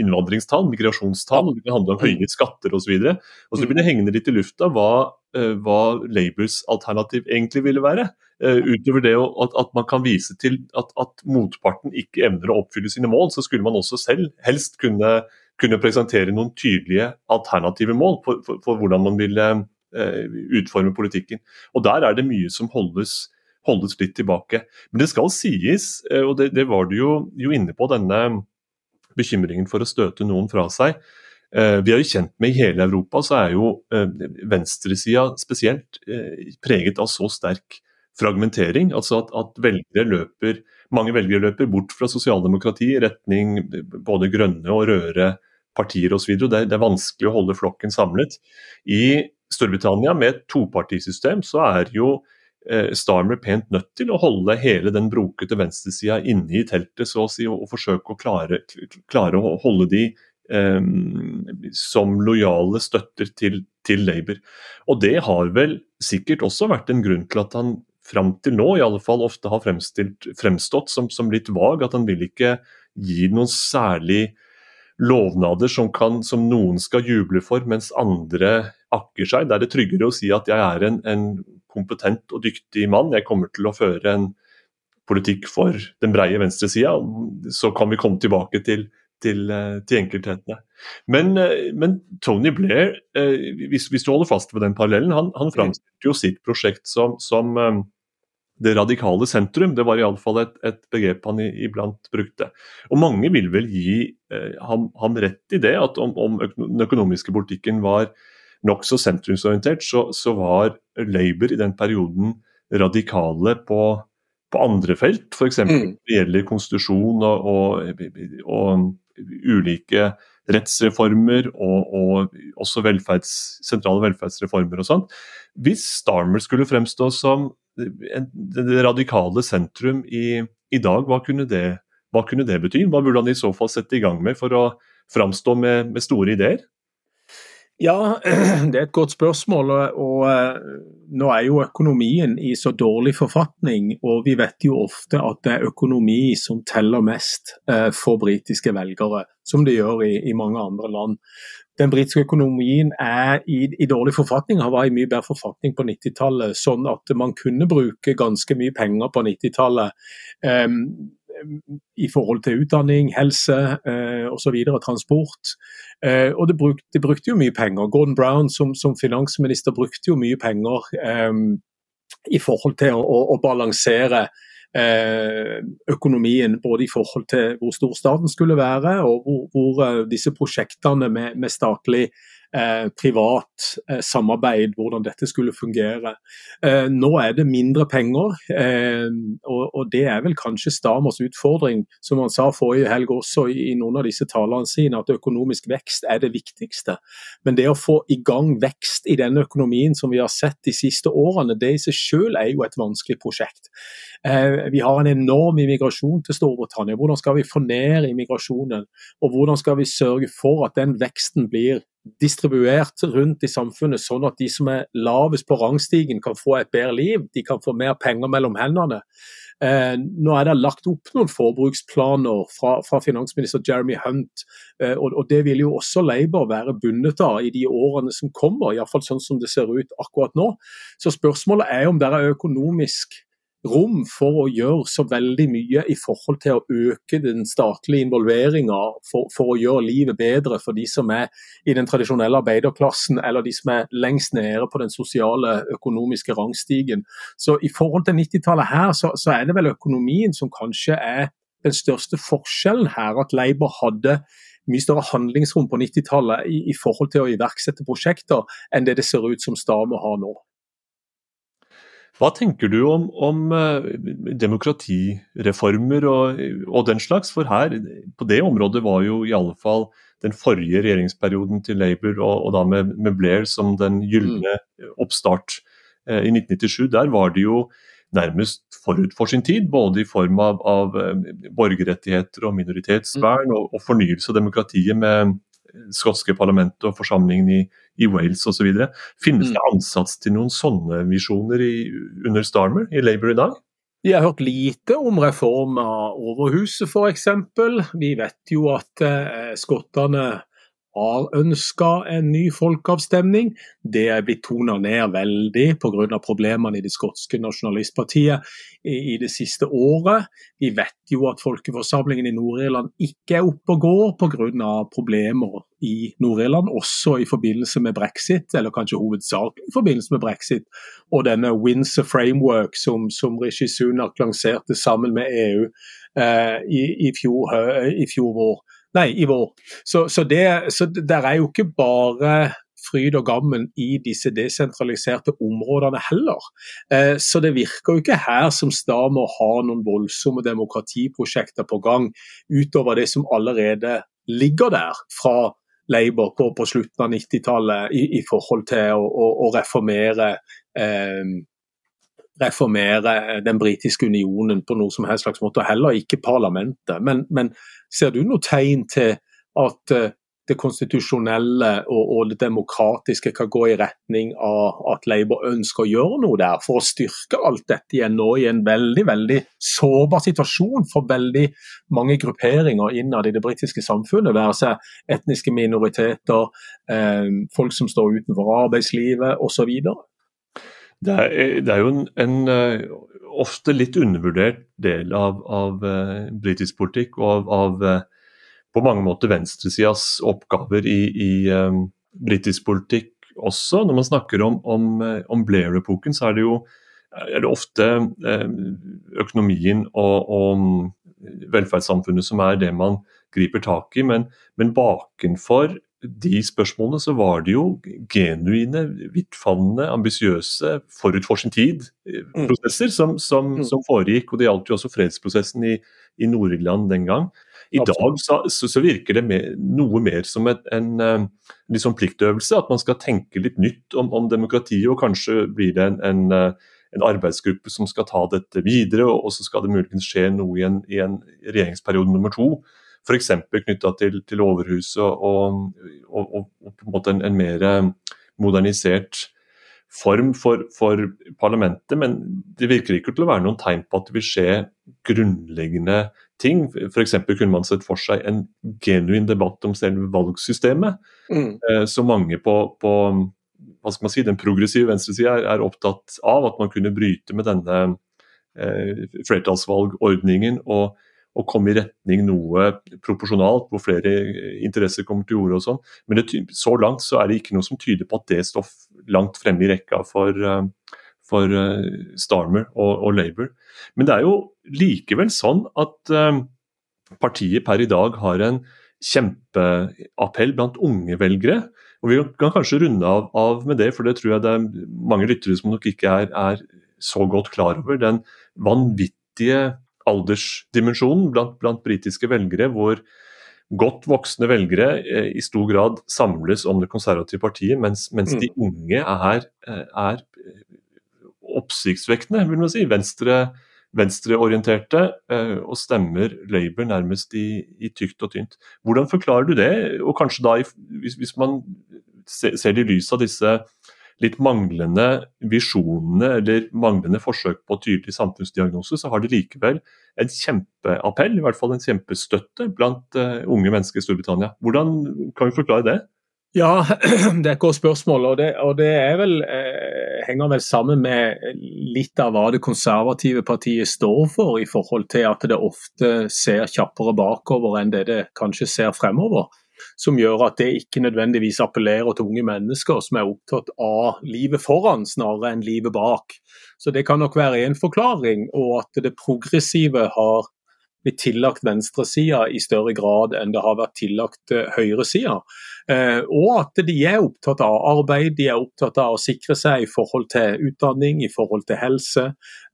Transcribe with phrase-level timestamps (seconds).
[0.00, 2.94] innvandringstall, migrasjonstall, det kan handle om høye skatter osv.
[2.98, 7.64] Og, og så blir det hengende litt i lufta hva, eh, hva Labours alternativ egentlig
[7.66, 8.08] ville være.
[8.42, 12.62] Eh, utover det at, at man kan vise til at, at, motparten ikke evner å
[12.62, 15.20] oppfylle sine mål, så skulle man også selv helst kunne,
[15.60, 19.52] kunne presentere noen tydelige alternative mål for, for, for hvordan man ville
[19.92, 21.36] utforme politikken.
[21.76, 23.26] Og Der er det mye som holdes,
[23.68, 24.62] holdes litt tilbake.
[24.88, 28.22] Men det skal sies, og det, det var du jo, jo inne på, denne
[29.18, 30.98] bekymringen for å støte noen fra seg.
[31.52, 34.06] Eh, vi er jo kjent med I hele Europa så er jo eh,
[34.48, 37.82] venstresida spesielt eh, preget av så sterk
[38.18, 38.92] fragmentering.
[38.96, 43.62] altså at, at velgere løper, Mange velgere løper bort fra sosialdemokrati i retning
[44.04, 45.30] både grønne og røde
[45.72, 46.34] partier osv.
[46.36, 48.36] Det, det er vanskelig å holde flokken samlet.
[48.84, 52.18] I Storbritannia med et topartisystem så er jo
[52.94, 57.30] Starmer pent nødt til å holde hele den brokete venstresida inne i teltet, så å
[57.30, 58.60] si, og forsøke å klare,
[59.10, 60.02] klare, å holde de
[60.52, 64.38] um, som lojale støtter til, til, Labour.
[64.86, 68.68] Og det har vel sikkert også vært en grunn til at han fram til nå
[68.76, 71.84] i alle fall ofte har fremstått som, som, litt vag.
[71.86, 72.56] At han vil ikke
[72.98, 74.32] gi noen særlig
[75.02, 79.48] lovnader som, kan, som, noen skal juble for, mens andre akker seg.
[79.48, 81.26] Da er det tryggere å si at jeg er en, en
[81.72, 84.32] kompetent og dyktig mann, jeg kommer til å føre en
[85.08, 86.94] politikk for den breie venstresida.
[87.50, 88.86] Så kan vi komme tilbake til,
[89.24, 90.60] til, eh, til enkelthetene.
[91.10, 95.50] Men, eh, men, Tony Blair, hvis, hvis, du holder fast ved den parallellen, han, han
[95.54, 97.58] framstilte jo sitt prosjekt som, som
[98.62, 99.74] det radikale sentrum.
[99.76, 102.50] Det var iallfall et, et begrep han iblant brukte.
[102.90, 103.96] Og mange vil vel gi
[104.32, 108.10] eh, ham, ham, rett i det, at om, om den økonomiske politikken var
[108.66, 112.36] nokså sentrumsorientert, så, så, var Labour i den perioden
[112.72, 113.82] radikale på,
[114.52, 115.32] på andre felt.
[115.34, 115.64] F.eks.
[115.64, 115.72] Mm.
[115.72, 118.04] når det gjelder konstitusjon og, og,
[118.46, 118.90] og,
[119.44, 120.12] ulike
[120.50, 123.32] rettsreformer og, og også velferds,
[123.66, 125.18] sentrale velferdsreformer og sånt.
[125.52, 131.78] Hvis Starmer skulle fremstå som det radikale sentrum i, i dag, hva kunne, det,
[132.12, 132.84] hva kunne, det, bety?
[132.90, 134.64] Hva burde han i så fall sette i gang med for å
[135.12, 136.60] framstå med, med store ideer?
[137.80, 138.20] Ja,
[138.72, 139.70] det er et godt spørsmål.
[139.70, 140.58] og, eh,
[141.12, 145.52] Nå er jo økonomien i så dårlig forfatning, og vi vet jo ofte at det
[145.52, 150.60] er økonomi som teller mest eh, for britiske velgere, som det gjør i, i mange
[150.60, 151.18] andre land
[151.78, 155.86] den britiske økonomien er i, i, dårlig forfatning, har vært i mye bedre forfatning på
[155.88, 156.56] 90-tallet.
[156.58, 159.96] Sånn at man kunne bruke ganske mye penger på 90-tallet
[160.44, 160.78] um,
[161.96, 163.58] i forhold til utdanning, helse
[163.88, 164.56] eh, osv.
[164.84, 165.54] Transport.
[166.04, 167.90] Eh, og det, bruk, de brukte jo mye penger.
[167.90, 171.34] Gordon Brown som, som finansminister brukte jo mye penger eh,
[172.30, 174.28] i forhold til å, å balansere
[174.72, 175.58] Eh,
[175.92, 180.32] økonomien, både i forhold til hvor stor staten skulle være, og hvor, hvor eh, disse
[180.32, 182.06] prosjektene med, med statlig
[182.54, 186.14] eh, privat eh, samarbeid, hvordan dette skulle fungere.
[186.64, 189.08] Eh, nå er det mindre penger, eh,
[189.44, 193.70] og, og, det er vel kanskje Stamers utfordring, som han sa forrige helg også i,
[193.72, 196.98] i noen av disse talene sine, at økonomisk vekst er det viktigste.
[197.46, 200.74] Men det å få i gang vekst i denne økonomien som vi har sett de
[200.76, 203.72] siste årene, det i seg selv er jo et vanskelig prosjekt.
[204.26, 206.96] Eh, vi har en enorm immigrasjon til Storbritannia.
[206.98, 208.86] Hvordan skal vi få ned immigrasjonen?
[209.22, 211.82] Og hvordan skal vi sørge for at den veksten blir
[212.20, 216.72] distribuert rundt i samfunnet, sånn at de som er lavest på rangstigen kan få et
[216.74, 219.02] bedre liv, de kan få mer penger mellom hendene.
[219.62, 224.42] Eh, nå er det lagt opp noen forbruksplaner fra, fra finansminister Jeremy Hunt,
[224.82, 228.32] eh, og, og, det vil jo også Labour være bundet av i de årene som
[228.34, 230.48] kommer, iallfall sånn som det ser ut akkurat nå.
[230.98, 233.20] Så spørsmålet er om det er økonomisk
[233.68, 238.78] rom for å gjøre så veldig mye i forhold til å øke den statlige involveringa
[239.08, 241.30] for, for, å gjøre livet bedre for de som er
[241.66, 247.06] i den tradisjonelle arbeiderklassen, eller de som er lengst nede på den sosiale, økonomiske rangstigen.
[247.38, 251.30] Så i forhold til 90-tallet her, så, så, er det vel økonomien som kanskje er
[251.62, 253.20] den største forskjellen her.
[253.22, 254.20] At Labour hadde
[254.70, 258.42] mye større handlingsrom på 90-tallet i, i, forhold til å iverksette prosjekter
[258.74, 260.34] enn det det ser ut som Stame har nå.
[262.22, 263.82] Hva tenker du om, om uh,
[264.38, 267.32] demokratireformer og, og, den slags?
[267.34, 267.74] For her,
[268.14, 269.88] på det området var jo i alle fall
[270.22, 274.54] den forrige regjeringsperioden til Labour, og, og da med, med, Blair som den gylne
[275.02, 275.58] oppstart
[276.06, 277.64] eh, i 1997, der var det jo
[278.14, 281.26] nærmest forut for sin tid, både i form av, av uh,
[281.58, 283.56] borgerrettigheter og minoritetsvern, mm.
[283.58, 285.40] og, og fornyelse av demokratiet med
[285.94, 287.60] skotske parlamentet og forsamlingen i,
[288.00, 288.70] i Wales osv.
[289.22, 289.54] Finnes mm.
[289.56, 291.74] det ansats til noen sånne visjoner i,
[292.28, 293.58] under Starmer i Labour i dag?
[294.02, 297.28] Vi har hørt lite om reform av Overhuset f.eks.
[297.94, 300.24] Vi vet jo at eh, skottene
[300.94, 303.52] har ønska en ny folkeavstemning.
[303.82, 306.18] Det er blitt tona ned veldig pga.
[306.20, 308.44] problemene i det skotske nasjonalistpartiet
[308.84, 310.28] i, i, det siste året.
[310.60, 314.72] Vi vet jo at folkeforsamlingen i Nord-Irland ikke er oppe og går pga.
[314.92, 320.68] problemer i Nord-Irland, også i forbindelse med brexit, eller kanskje hovedsakelig i forbindelse med brexit.
[321.12, 325.64] Og denne Windsor Framework som, som Rishi Sunak lanserte sammen med EU
[326.20, 327.56] eh, i, i, fjor,
[327.96, 328.62] i fjor vår.
[328.96, 329.48] Nei, i vår.
[329.88, 332.34] Så, så, det, så der er jo ikke bare
[332.82, 336.50] fryd og gammen i disse desentraliserte områdene heller.
[336.92, 342.10] Eh, så det virker jo ikke her som Stamer har noen voldsomme demokratiprosjekter på gang,
[342.50, 344.00] utover det som allerede
[344.30, 345.52] ligger der fra
[345.90, 350.34] Labour på, på slutten av 90-tallet i, i, forhold til å, å, å reformere
[350.78, 351.32] eh,
[352.40, 357.02] reformere den britiske unionen på noe som helst slags måte, og heller ikke parlamentet.
[357.04, 357.52] Men, men
[357.92, 359.16] ser du noe tegn til
[359.60, 360.10] at uh,
[360.48, 365.90] det konstitusjonelle og, og, det demokratiske kan gå i retning av at Labour ønsker å
[365.90, 370.24] gjøre noe der, for å styrke alt dette igjen nå i en veldig veldig sårbar
[370.24, 371.46] situasjon for veldig
[371.94, 374.34] mange grupperinger innad i det britiske samfunnet.
[374.34, 376.48] Være seg etniske minoriteter,
[376.90, 379.70] eh, folk som står utenfor arbeidslivet osv.
[381.02, 381.16] Det,
[381.66, 382.84] det er jo en, en, eh,
[383.42, 388.02] ofte litt undervurdert del av, av uh, britisk politikk og av, av
[388.72, 393.82] på mange måter venstresidas oppgaver i, i um, britisk politikk også.
[393.88, 396.56] Når man snakker om, om, eh, om Blair-epoken, så er det jo
[397.12, 397.86] er det ofte
[399.20, 400.62] økonomien og, og
[401.52, 403.02] velferdssamfunnet som er det man
[403.34, 404.04] griper tak i.
[404.06, 407.64] Men, men bakenfor de spørsmålene så var det jo
[408.10, 408.84] genuine,
[409.14, 412.94] vidtfavnende, ambisiøse, forut for sin tid-prosesser mm.
[412.96, 413.64] som, som, mm.
[413.68, 414.32] som, foregikk.
[414.32, 415.76] Og det gjaldt jo også fredsprosessen i,
[416.18, 417.30] i Nord-Irland den gang.
[417.72, 421.94] I dag så, så, virker det mer, noe mer som et, en, en eh, liksom
[421.96, 422.58] pliktøvelse.
[422.58, 426.26] At man skal tenke litt nytt om, om demokratiet, og kanskje blir det en, en,
[426.36, 430.28] eh, en, arbeidsgruppe som skal ta dette videre, og, og så skal det muligens skje
[430.34, 432.56] noe i en, i en regjeringsperiode nummer to.
[433.08, 433.30] F.eks.
[433.50, 435.72] knytta til, til Overhuset og,
[436.08, 437.64] og, og, på en måte en, mer
[438.40, 439.26] modernisert
[439.92, 441.00] form for, for,
[441.40, 442.16] parlamentet, men
[442.58, 444.46] det virker ikke til å være noen tegn på at det vil skje
[445.08, 445.98] grunnleggende
[446.40, 446.64] ting.
[446.88, 447.18] F.eks.
[447.28, 448.46] kunne man sett for seg en
[448.84, 450.96] genuin debatt om selve valgsystemet.
[451.28, 451.50] Mm.
[451.58, 452.94] Eh, så mange på, på,
[453.82, 457.36] hva skal man si, den progressive venstresida er, er, opptatt av at man kunne bryte
[457.36, 457.82] med denne
[458.56, 460.96] eh, flertallsvalgordningen og
[461.38, 462.68] og komme i retning noe
[463.04, 464.12] proporsjonalt, hvor flere
[464.64, 465.80] interesser kommer til orde og sånn.
[466.08, 468.68] Men det, så langt så er det ikke noe som tyder på at det står
[469.12, 471.80] langt fremme i rekka for, eh, for uh,
[472.20, 473.52] Starmer og, og, Labour.
[473.96, 474.34] Men det er jo
[474.76, 476.44] likevel sånn at uh,
[477.22, 478.60] partiet per i dag har en
[479.02, 481.64] kjempeappell blant unge velgere.
[482.02, 484.86] Og Vi kan kanskje runde av, av, med det, for det tror jeg det er
[485.10, 486.62] mange lyttere som nok ikke er, er
[487.02, 487.98] så godt klar over.
[487.98, 488.20] Den
[488.58, 489.78] vanvittige
[490.10, 493.02] aldersdimensjonen blant, blant britiske velgere, hvor
[493.78, 498.50] godt voksne velgere eh, i stor grad samles om det konservative partiet, mens, mens de
[498.52, 498.66] mm.
[498.68, 500.24] unge er, eh, er
[501.56, 502.84] oppsiktsvekkende, vil man si.
[502.88, 503.38] Venstre,
[503.96, 508.56] venstreorienterte eh, og stemmer Labour nærmest i, i, tykt og tynt.
[508.84, 509.72] Hvordan forklarer du det?
[510.00, 510.56] Og kanskje da,
[511.02, 511.60] hvis, hvis man
[512.28, 513.56] ser det i lys av disse
[514.22, 515.06] litt manglende
[515.50, 519.82] visjonene eller manglende forsøk på tydelig samfunnsdiagnose, så har de likevel
[520.20, 524.52] en kjempeappell, i hvert fall en kjempestøtte, blant uh, unge mennesker i Storbritannia.
[524.62, 524.98] Hvordan
[525.38, 525.98] kan vi forklare det?
[526.52, 526.84] Ja,
[527.42, 528.26] det er et godt spørsmål.
[528.32, 531.40] og Det, og det vel, eh, henger vel sammen med
[531.96, 536.68] litt av hva det konservative partiet står for, i forhold til at det ofte ser
[536.68, 539.48] kjappere bakover enn det det kanskje ser fremover
[540.02, 544.62] som gjør at det ikke nødvendigvis appellerer til unge mennesker som er opptatt av livet
[544.62, 546.34] foran snarere enn livet bak.
[546.82, 550.50] Så Det kan nok være en forklaring, og at det progressive har
[551.04, 555.40] blitt tillagt venstresida i større grad enn det har vært tillagt eh, høyresida.
[555.90, 559.84] Eh, og at de er opptatt av arbeid, de er opptatt av å sikre seg
[559.84, 562.28] i forhold til utdanning, i forhold til helse.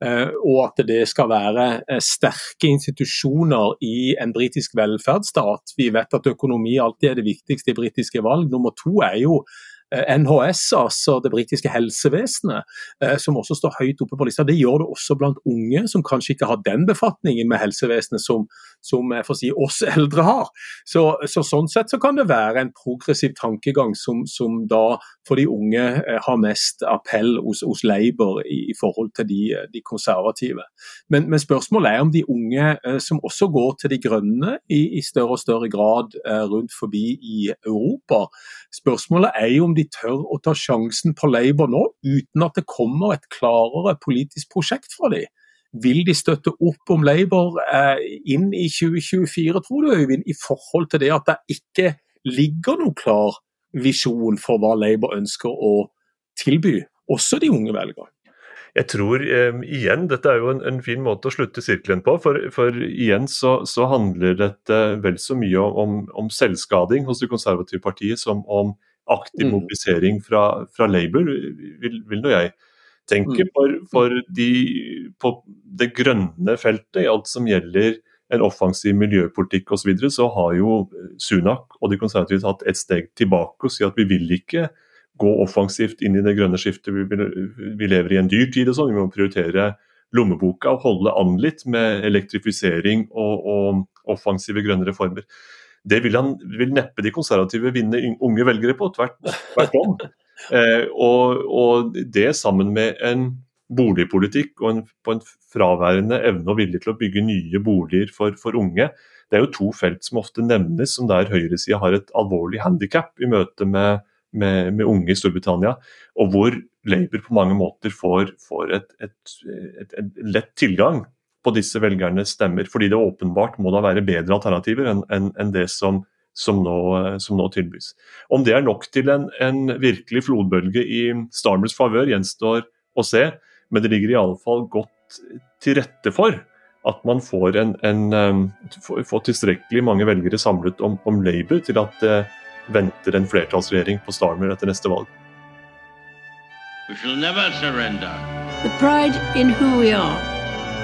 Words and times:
Eh, 0.04 0.28
og 0.42 0.60
at 0.66 0.84
det 0.88 1.00
skal 1.10 1.30
være 1.32 1.68
sterke 2.04 2.70
institusjoner 2.70 3.78
i 3.84 4.12
en 4.20 4.34
britisk 4.36 4.76
velferdsstat. 4.78 5.74
Vi 5.78 5.88
vet 5.94 6.20
at 6.20 6.30
økonomi 6.30 6.76
alltid 6.82 7.12
er 7.12 7.18
det 7.20 7.28
viktigste 7.30 7.72
i 7.72 7.80
britiske 7.80 8.22
valg. 8.24 8.50
Nummer 8.52 8.76
to 8.76 9.00
er 9.06 9.18
jo 9.22 9.42
NHS, 9.92 10.72
altså 10.76 11.16
det 11.24 11.30
britiske 11.32 11.70
helsevesenet, 11.72 12.66
eh, 13.02 13.16
som 13.18 13.36
også 13.40 13.56
står 13.56 13.76
høyt 13.78 14.02
oppe 14.04 14.18
på 14.18 14.26
lista. 14.28 14.44
Det 14.44 14.56
gjør 14.58 14.82
det 14.82 14.88
også 14.92 15.16
blant 15.16 15.38
unge 15.48 15.86
som 15.88 16.04
kanskje 16.04 16.34
ikke 16.34 16.48
har 16.50 16.60
den 16.66 16.84
befatningen 16.88 17.48
med 17.48 17.62
helsevesenet 17.62 18.20
som, 18.20 18.44
som 18.84 19.12
eh, 19.16 19.32
si, 19.38 19.50
oss 19.56 19.80
eldre 19.96 20.26
har. 20.26 20.50
Så, 20.84 21.04
så, 21.24 21.44
Sånn 21.48 21.70
sett 21.70 21.88
så 21.88 21.96
kan 22.02 22.18
det 22.18 22.26
være 22.28 22.60
en 22.60 22.74
progressiv 22.76 23.32
tankegang 23.38 23.94
som, 23.96 24.26
som 24.28 24.66
da 24.68 24.98
for 25.24 25.40
de 25.40 25.46
unge 25.48 25.84
har 26.24 26.40
mest 26.40 26.84
appell 26.84 27.38
hos, 27.40 27.62
hos 27.64 27.80
Labour 27.88 28.42
i, 28.44 28.66
i, 28.68 28.76
forhold 28.76 29.14
til 29.16 29.28
de, 29.30 29.40
de 29.72 29.80
konservative. 29.80 30.66
Men, 31.08 31.30
men, 31.30 31.40
spørsmålet 31.40 31.94
er 31.94 32.04
om 32.04 32.12
de 32.12 32.24
unge 32.28 32.98
som 33.00 33.22
også 33.24 33.48
går 33.54 33.78
til 33.80 33.94
de 33.94 34.00
grønne 34.02 34.58
i, 34.68 34.82
i 34.98 35.02
større 35.04 35.38
og 35.38 35.40
større 35.40 35.70
grad 35.72 36.16
rundt 36.52 36.74
forbi 36.76 37.16
i 37.16 37.48
Europa. 37.54 38.26
Spørsmålet 38.74 39.32
er 39.40 39.52
jo 39.54 39.68
om 39.70 39.77
de 39.78 39.86
tør 39.94 40.24
å 40.28 40.38
ta 40.44 40.54
sjansen 40.56 41.14
på 41.18 41.30
Labour 41.30 41.70
nå, 41.72 41.84
uten 42.04 42.44
at 42.46 42.58
det 42.58 42.66
kommer 42.68 43.14
et 43.14 43.28
klarere 43.34 43.96
politisk 44.04 44.50
prosjekt 44.54 44.94
fra 44.98 45.10
dem. 45.14 45.28
Vil 45.84 46.00
de 46.06 46.14
støtte 46.16 46.54
opp 46.64 46.92
om 46.94 47.04
Labour 47.04 47.58
eh, 47.66 48.00
inn 48.32 48.48
i 48.56 48.66
2024, 48.72 49.64
tror 49.66 49.84
du 49.84 49.94
Øyvind, 49.94 50.24
i 50.26 50.36
forhold 50.38 50.88
til 50.92 51.04
det 51.04 51.12
at 51.14 51.28
det 51.28 51.58
ikke 51.58 51.92
ligger 52.28 52.80
noen 52.80 52.96
klar 52.96 53.40
visjon 53.76 54.38
for 54.40 54.60
hva 54.62 54.72
Labour 54.80 55.16
ønsker 55.18 55.52
å 55.52 55.90
tilby, 56.40 56.80
også 57.12 57.40
de 57.42 57.52
unge 57.52 57.74
velgerne? 57.76 58.12
Jeg 58.76 58.86
tror 58.92 59.22
eh, 59.24 59.56
igjen, 59.64 60.06
dette 60.10 60.30
er 60.30 60.42
jo 60.42 60.52
en, 60.52 60.60
en, 60.66 60.80
fin 60.84 61.00
måte 61.02 61.30
å 61.30 61.34
slutte 61.34 61.62
sirkelen 61.64 62.02
på. 62.06 62.14
For, 62.22 62.38
for 62.54 62.76
igjen 62.84 63.26
så, 63.30 63.58
så, 63.66 63.88
handler 63.90 64.36
dette 64.38 64.78
vel 65.02 65.18
så 65.20 65.36
mye 65.38 65.64
om, 65.82 66.02
om, 66.18 66.28
selvskading 66.30 67.08
hos 67.08 67.22
det 67.22 67.30
konservative 67.32 67.82
partiet 67.84 68.20
som 68.22 68.44
om 68.46 68.76
aktiv 69.12 69.46
mm. 69.46 69.52
mobilisering 69.54 70.20
fra, 70.24 70.42
fra 70.74 70.88
Labour, 70.90 71.28
vil, 71.82 72.02
vil 72.08 72.24
nå 72.24 72.32
jeg 72.34 72.52
tenke. 73.08 73.46
Mm. 73.46 73.52
For, 73.54 73.78
for 73.92 74.18
de 74.36 74.50
på 75.20 75.34
det 75.80 75.92
grønne 75.96 76.58
feltet, 76.60 77.04
i 77.04 77.10
alt 77.10 77.30
som 77.30 77.48
gjelder 77.48 77.98
en 78.34 78.44
offensiv 78.44 78.96
miljøpolitikk 79.00 79.72
osv., 79.72 79.80
så, 79.80 79.88
videre, 79.88 80.12
så 80.12 80.28
har 80.34 80.58
jo 80.58 80.82
Sunak 81.22 81.78
og 81.80 81.92
de 81.92 82.00
konservative 82.00 82.44
tatt 82.44 82.66
et 82.68 82.78
steg 82.80 83.10
tilbake 83.16 83.68
og 83.68 83.72
sier 83.72 83.88
at 83.88 83.98
vi 83.98 84.04
vil 84.10 84.28
ikke 84.36 84.68
gå 85.18 85.30
offensivt 85.42 86.02
inn 86.04 86.18
i 86.18 86.22
det 86.22 86.36
grønne 86.38 86.60
skiftet. 86.60 86.94
Vi, 86.94 87.06
vi 87.80 87.90
lever 87.90 88.14
i 88.14 88.20
en 88.20 88.30
dyr 88.30 88.50
tid 88.54 88.70
og 88.70 88.76
sånn, 88.78 88.92
vi 88.92 89.00
må 89.00 89.08
prioritere 89.12 89.72
lommeboka 90.16 90.72
og 90.72 90.84
holde 90.84 91.12
an 91.20 91.34
litt 91.40 91.64
med 91.68 92.04
elektrifisering 92.08 93.08
og, 93.10 93.48
og 93.48 94.12
offensive 94.14 94.62
grønne 94.64 94.86
reformer. 94.88 95.26
Det 95.84 96.00
vil, 96.04 96.16
han, 96.18 96.32
vil 96.58 96.72
neppe 96.76 97.04
de 97.04 97.12
konservative 97.14 97.72
vinne 97.74 98.00
unge 98.24 98.46
velgere 98.48 98.76
på, 98.78 98.90
tvert, 98.96 99.20
tvert 99.54 99.78
om. 99.82 99.98
Eh, 100.54 100.84
og, 100.94 101.40
og, 101.50 101.96
det 102.14 102.28
sammen 102.38 102.68
med 102.70 103.00
en 103.02 103.24
boligpolitikk 103.74 104.62
og 104.62 104.68
en, 104.70 104.84
på 105.02 105.16
en 105.16 105.22
fraværende 105.50 106.20
evne 106.28 106.52
og 106.52 106.60
vilje 106.60 106.78
til 106.84 106.92
å 106.92 106.98
bygge 107.00 107.24
nye 107.26 107.58
boliger 107.58 108.12
for, 108.14 108.36
for 108.38 108.54
unge, 108.54 108.86
det 109.28 109.38
er 109.38 109.44
jo 109.44 109.50
to 109.52 109.72
felt 109.76 110.06
som 110.06 110.20
ofte 110.22 110.44
nevnes 110.44 110.94
som 110.96 111.08
der 111.10 111.28
høyresida 111.32 111.80
har 111.82 111.96
et 111.98 112.14
alvorlig 112.16 112.62
handikap 112.64 113.12
i 113.20 113.28
møte 113.28 113.66
med, 113.68 114.04
med, 114.30 114.72
med, 114.78 114.86
unge 114.86 115.12
i 115.12 115.18
Storbritannia, 115.18 115.74
og 116.16 116.32
hvor 116.32 116.56
Labour 116.88 117.24
på 117.26 117.36
mange 117.36 117.56
måter 117.58 117.92
får, 117.92 118.32
får 118.40 118.74
et, 118.78 118.88
et, 119.04 119.16
et, 119.82 119.94
et, 120.00 120.20
lett 120.24 120.54
tilgang 120.56 121.02
på 121.44 121.54
disse 121.56 121.80
velgernes 121.82 122.34
stemmer. 122.36 122.68
Fordi 122.70 122.90
det 122.92 122.98
åpenbart 122.98 123.58
må 123.62 123.72
da 123.74 123.82
være 123.84 124.04
bedre 124.06 124.38
alternativer 124.38 124.90
enn 124.90 125.04
en, 125.14 125.30
en 125.40 125.52
det 125.54 125.68
som, 125.72 126.02
som, 126.36 126.62
nå, 126.64 126.78
som, 127.22 127.38
nå, 127.40 127.48
tilbys. 127.54 127.92
Om 128.34 128.46
det 128.46 128.56
er 128.56 128.66
nok 128.66 128.88
til 128.94 129.10
en, 129.12 129.28
en 129.42 129.74
virkelig 129.80 130.26
flodbølge 130.28 130.84
i 130.84 131.02
Starmers 131.34 131.76
favør, 131.76 132.10
gjenstår 132.10 132.66
å 132.98 133.06
se, 133.06 133.28
men 133.70 133.84
det 133.84 133.92
ligger 133.92 134.14
i 134.14 134.20
alle 134.20 134.38
fall 134.42 134.66
godt 134.72 135.20
til 135.62 135.78
rette 135.78 136.12
for 136.14 136.36
at 136.88 137.00
man 137.04 137.20
får, 137.20 137.56
en, 137.58 137.74
en, 137.84 138.02
um, 138.14 138.44
får 139.04 139.24
tilstrekkelig 139.26 139.82
mange 139.84 140.06
velgere 140.08 140.38
samlet 140.40 140.80
om, 140.80 140.94
om 141.10 141.20
Labour 141.26 141.60
til 141.64 141.80
at 141.80 141.96
det 142.00 142.18
venter 142.72 143.16
en 143.16 143.26
flertallsregjering 143.28 144.00
på 144.06 144.14
Starmer 144.14 144.54
etter 144.54 144.70
neste 144.70 144.88
valg. 144.92 145.08
We 146.88 146.96
shall 146.96 147.16
never 147.16 147.50
surrender. 147.60 148.14
The 148.62 148.70
pride 148.78 149.16
in 149.36 149.50
who 149.50 149.78
we 149.78 149.92
are 149.92 150.37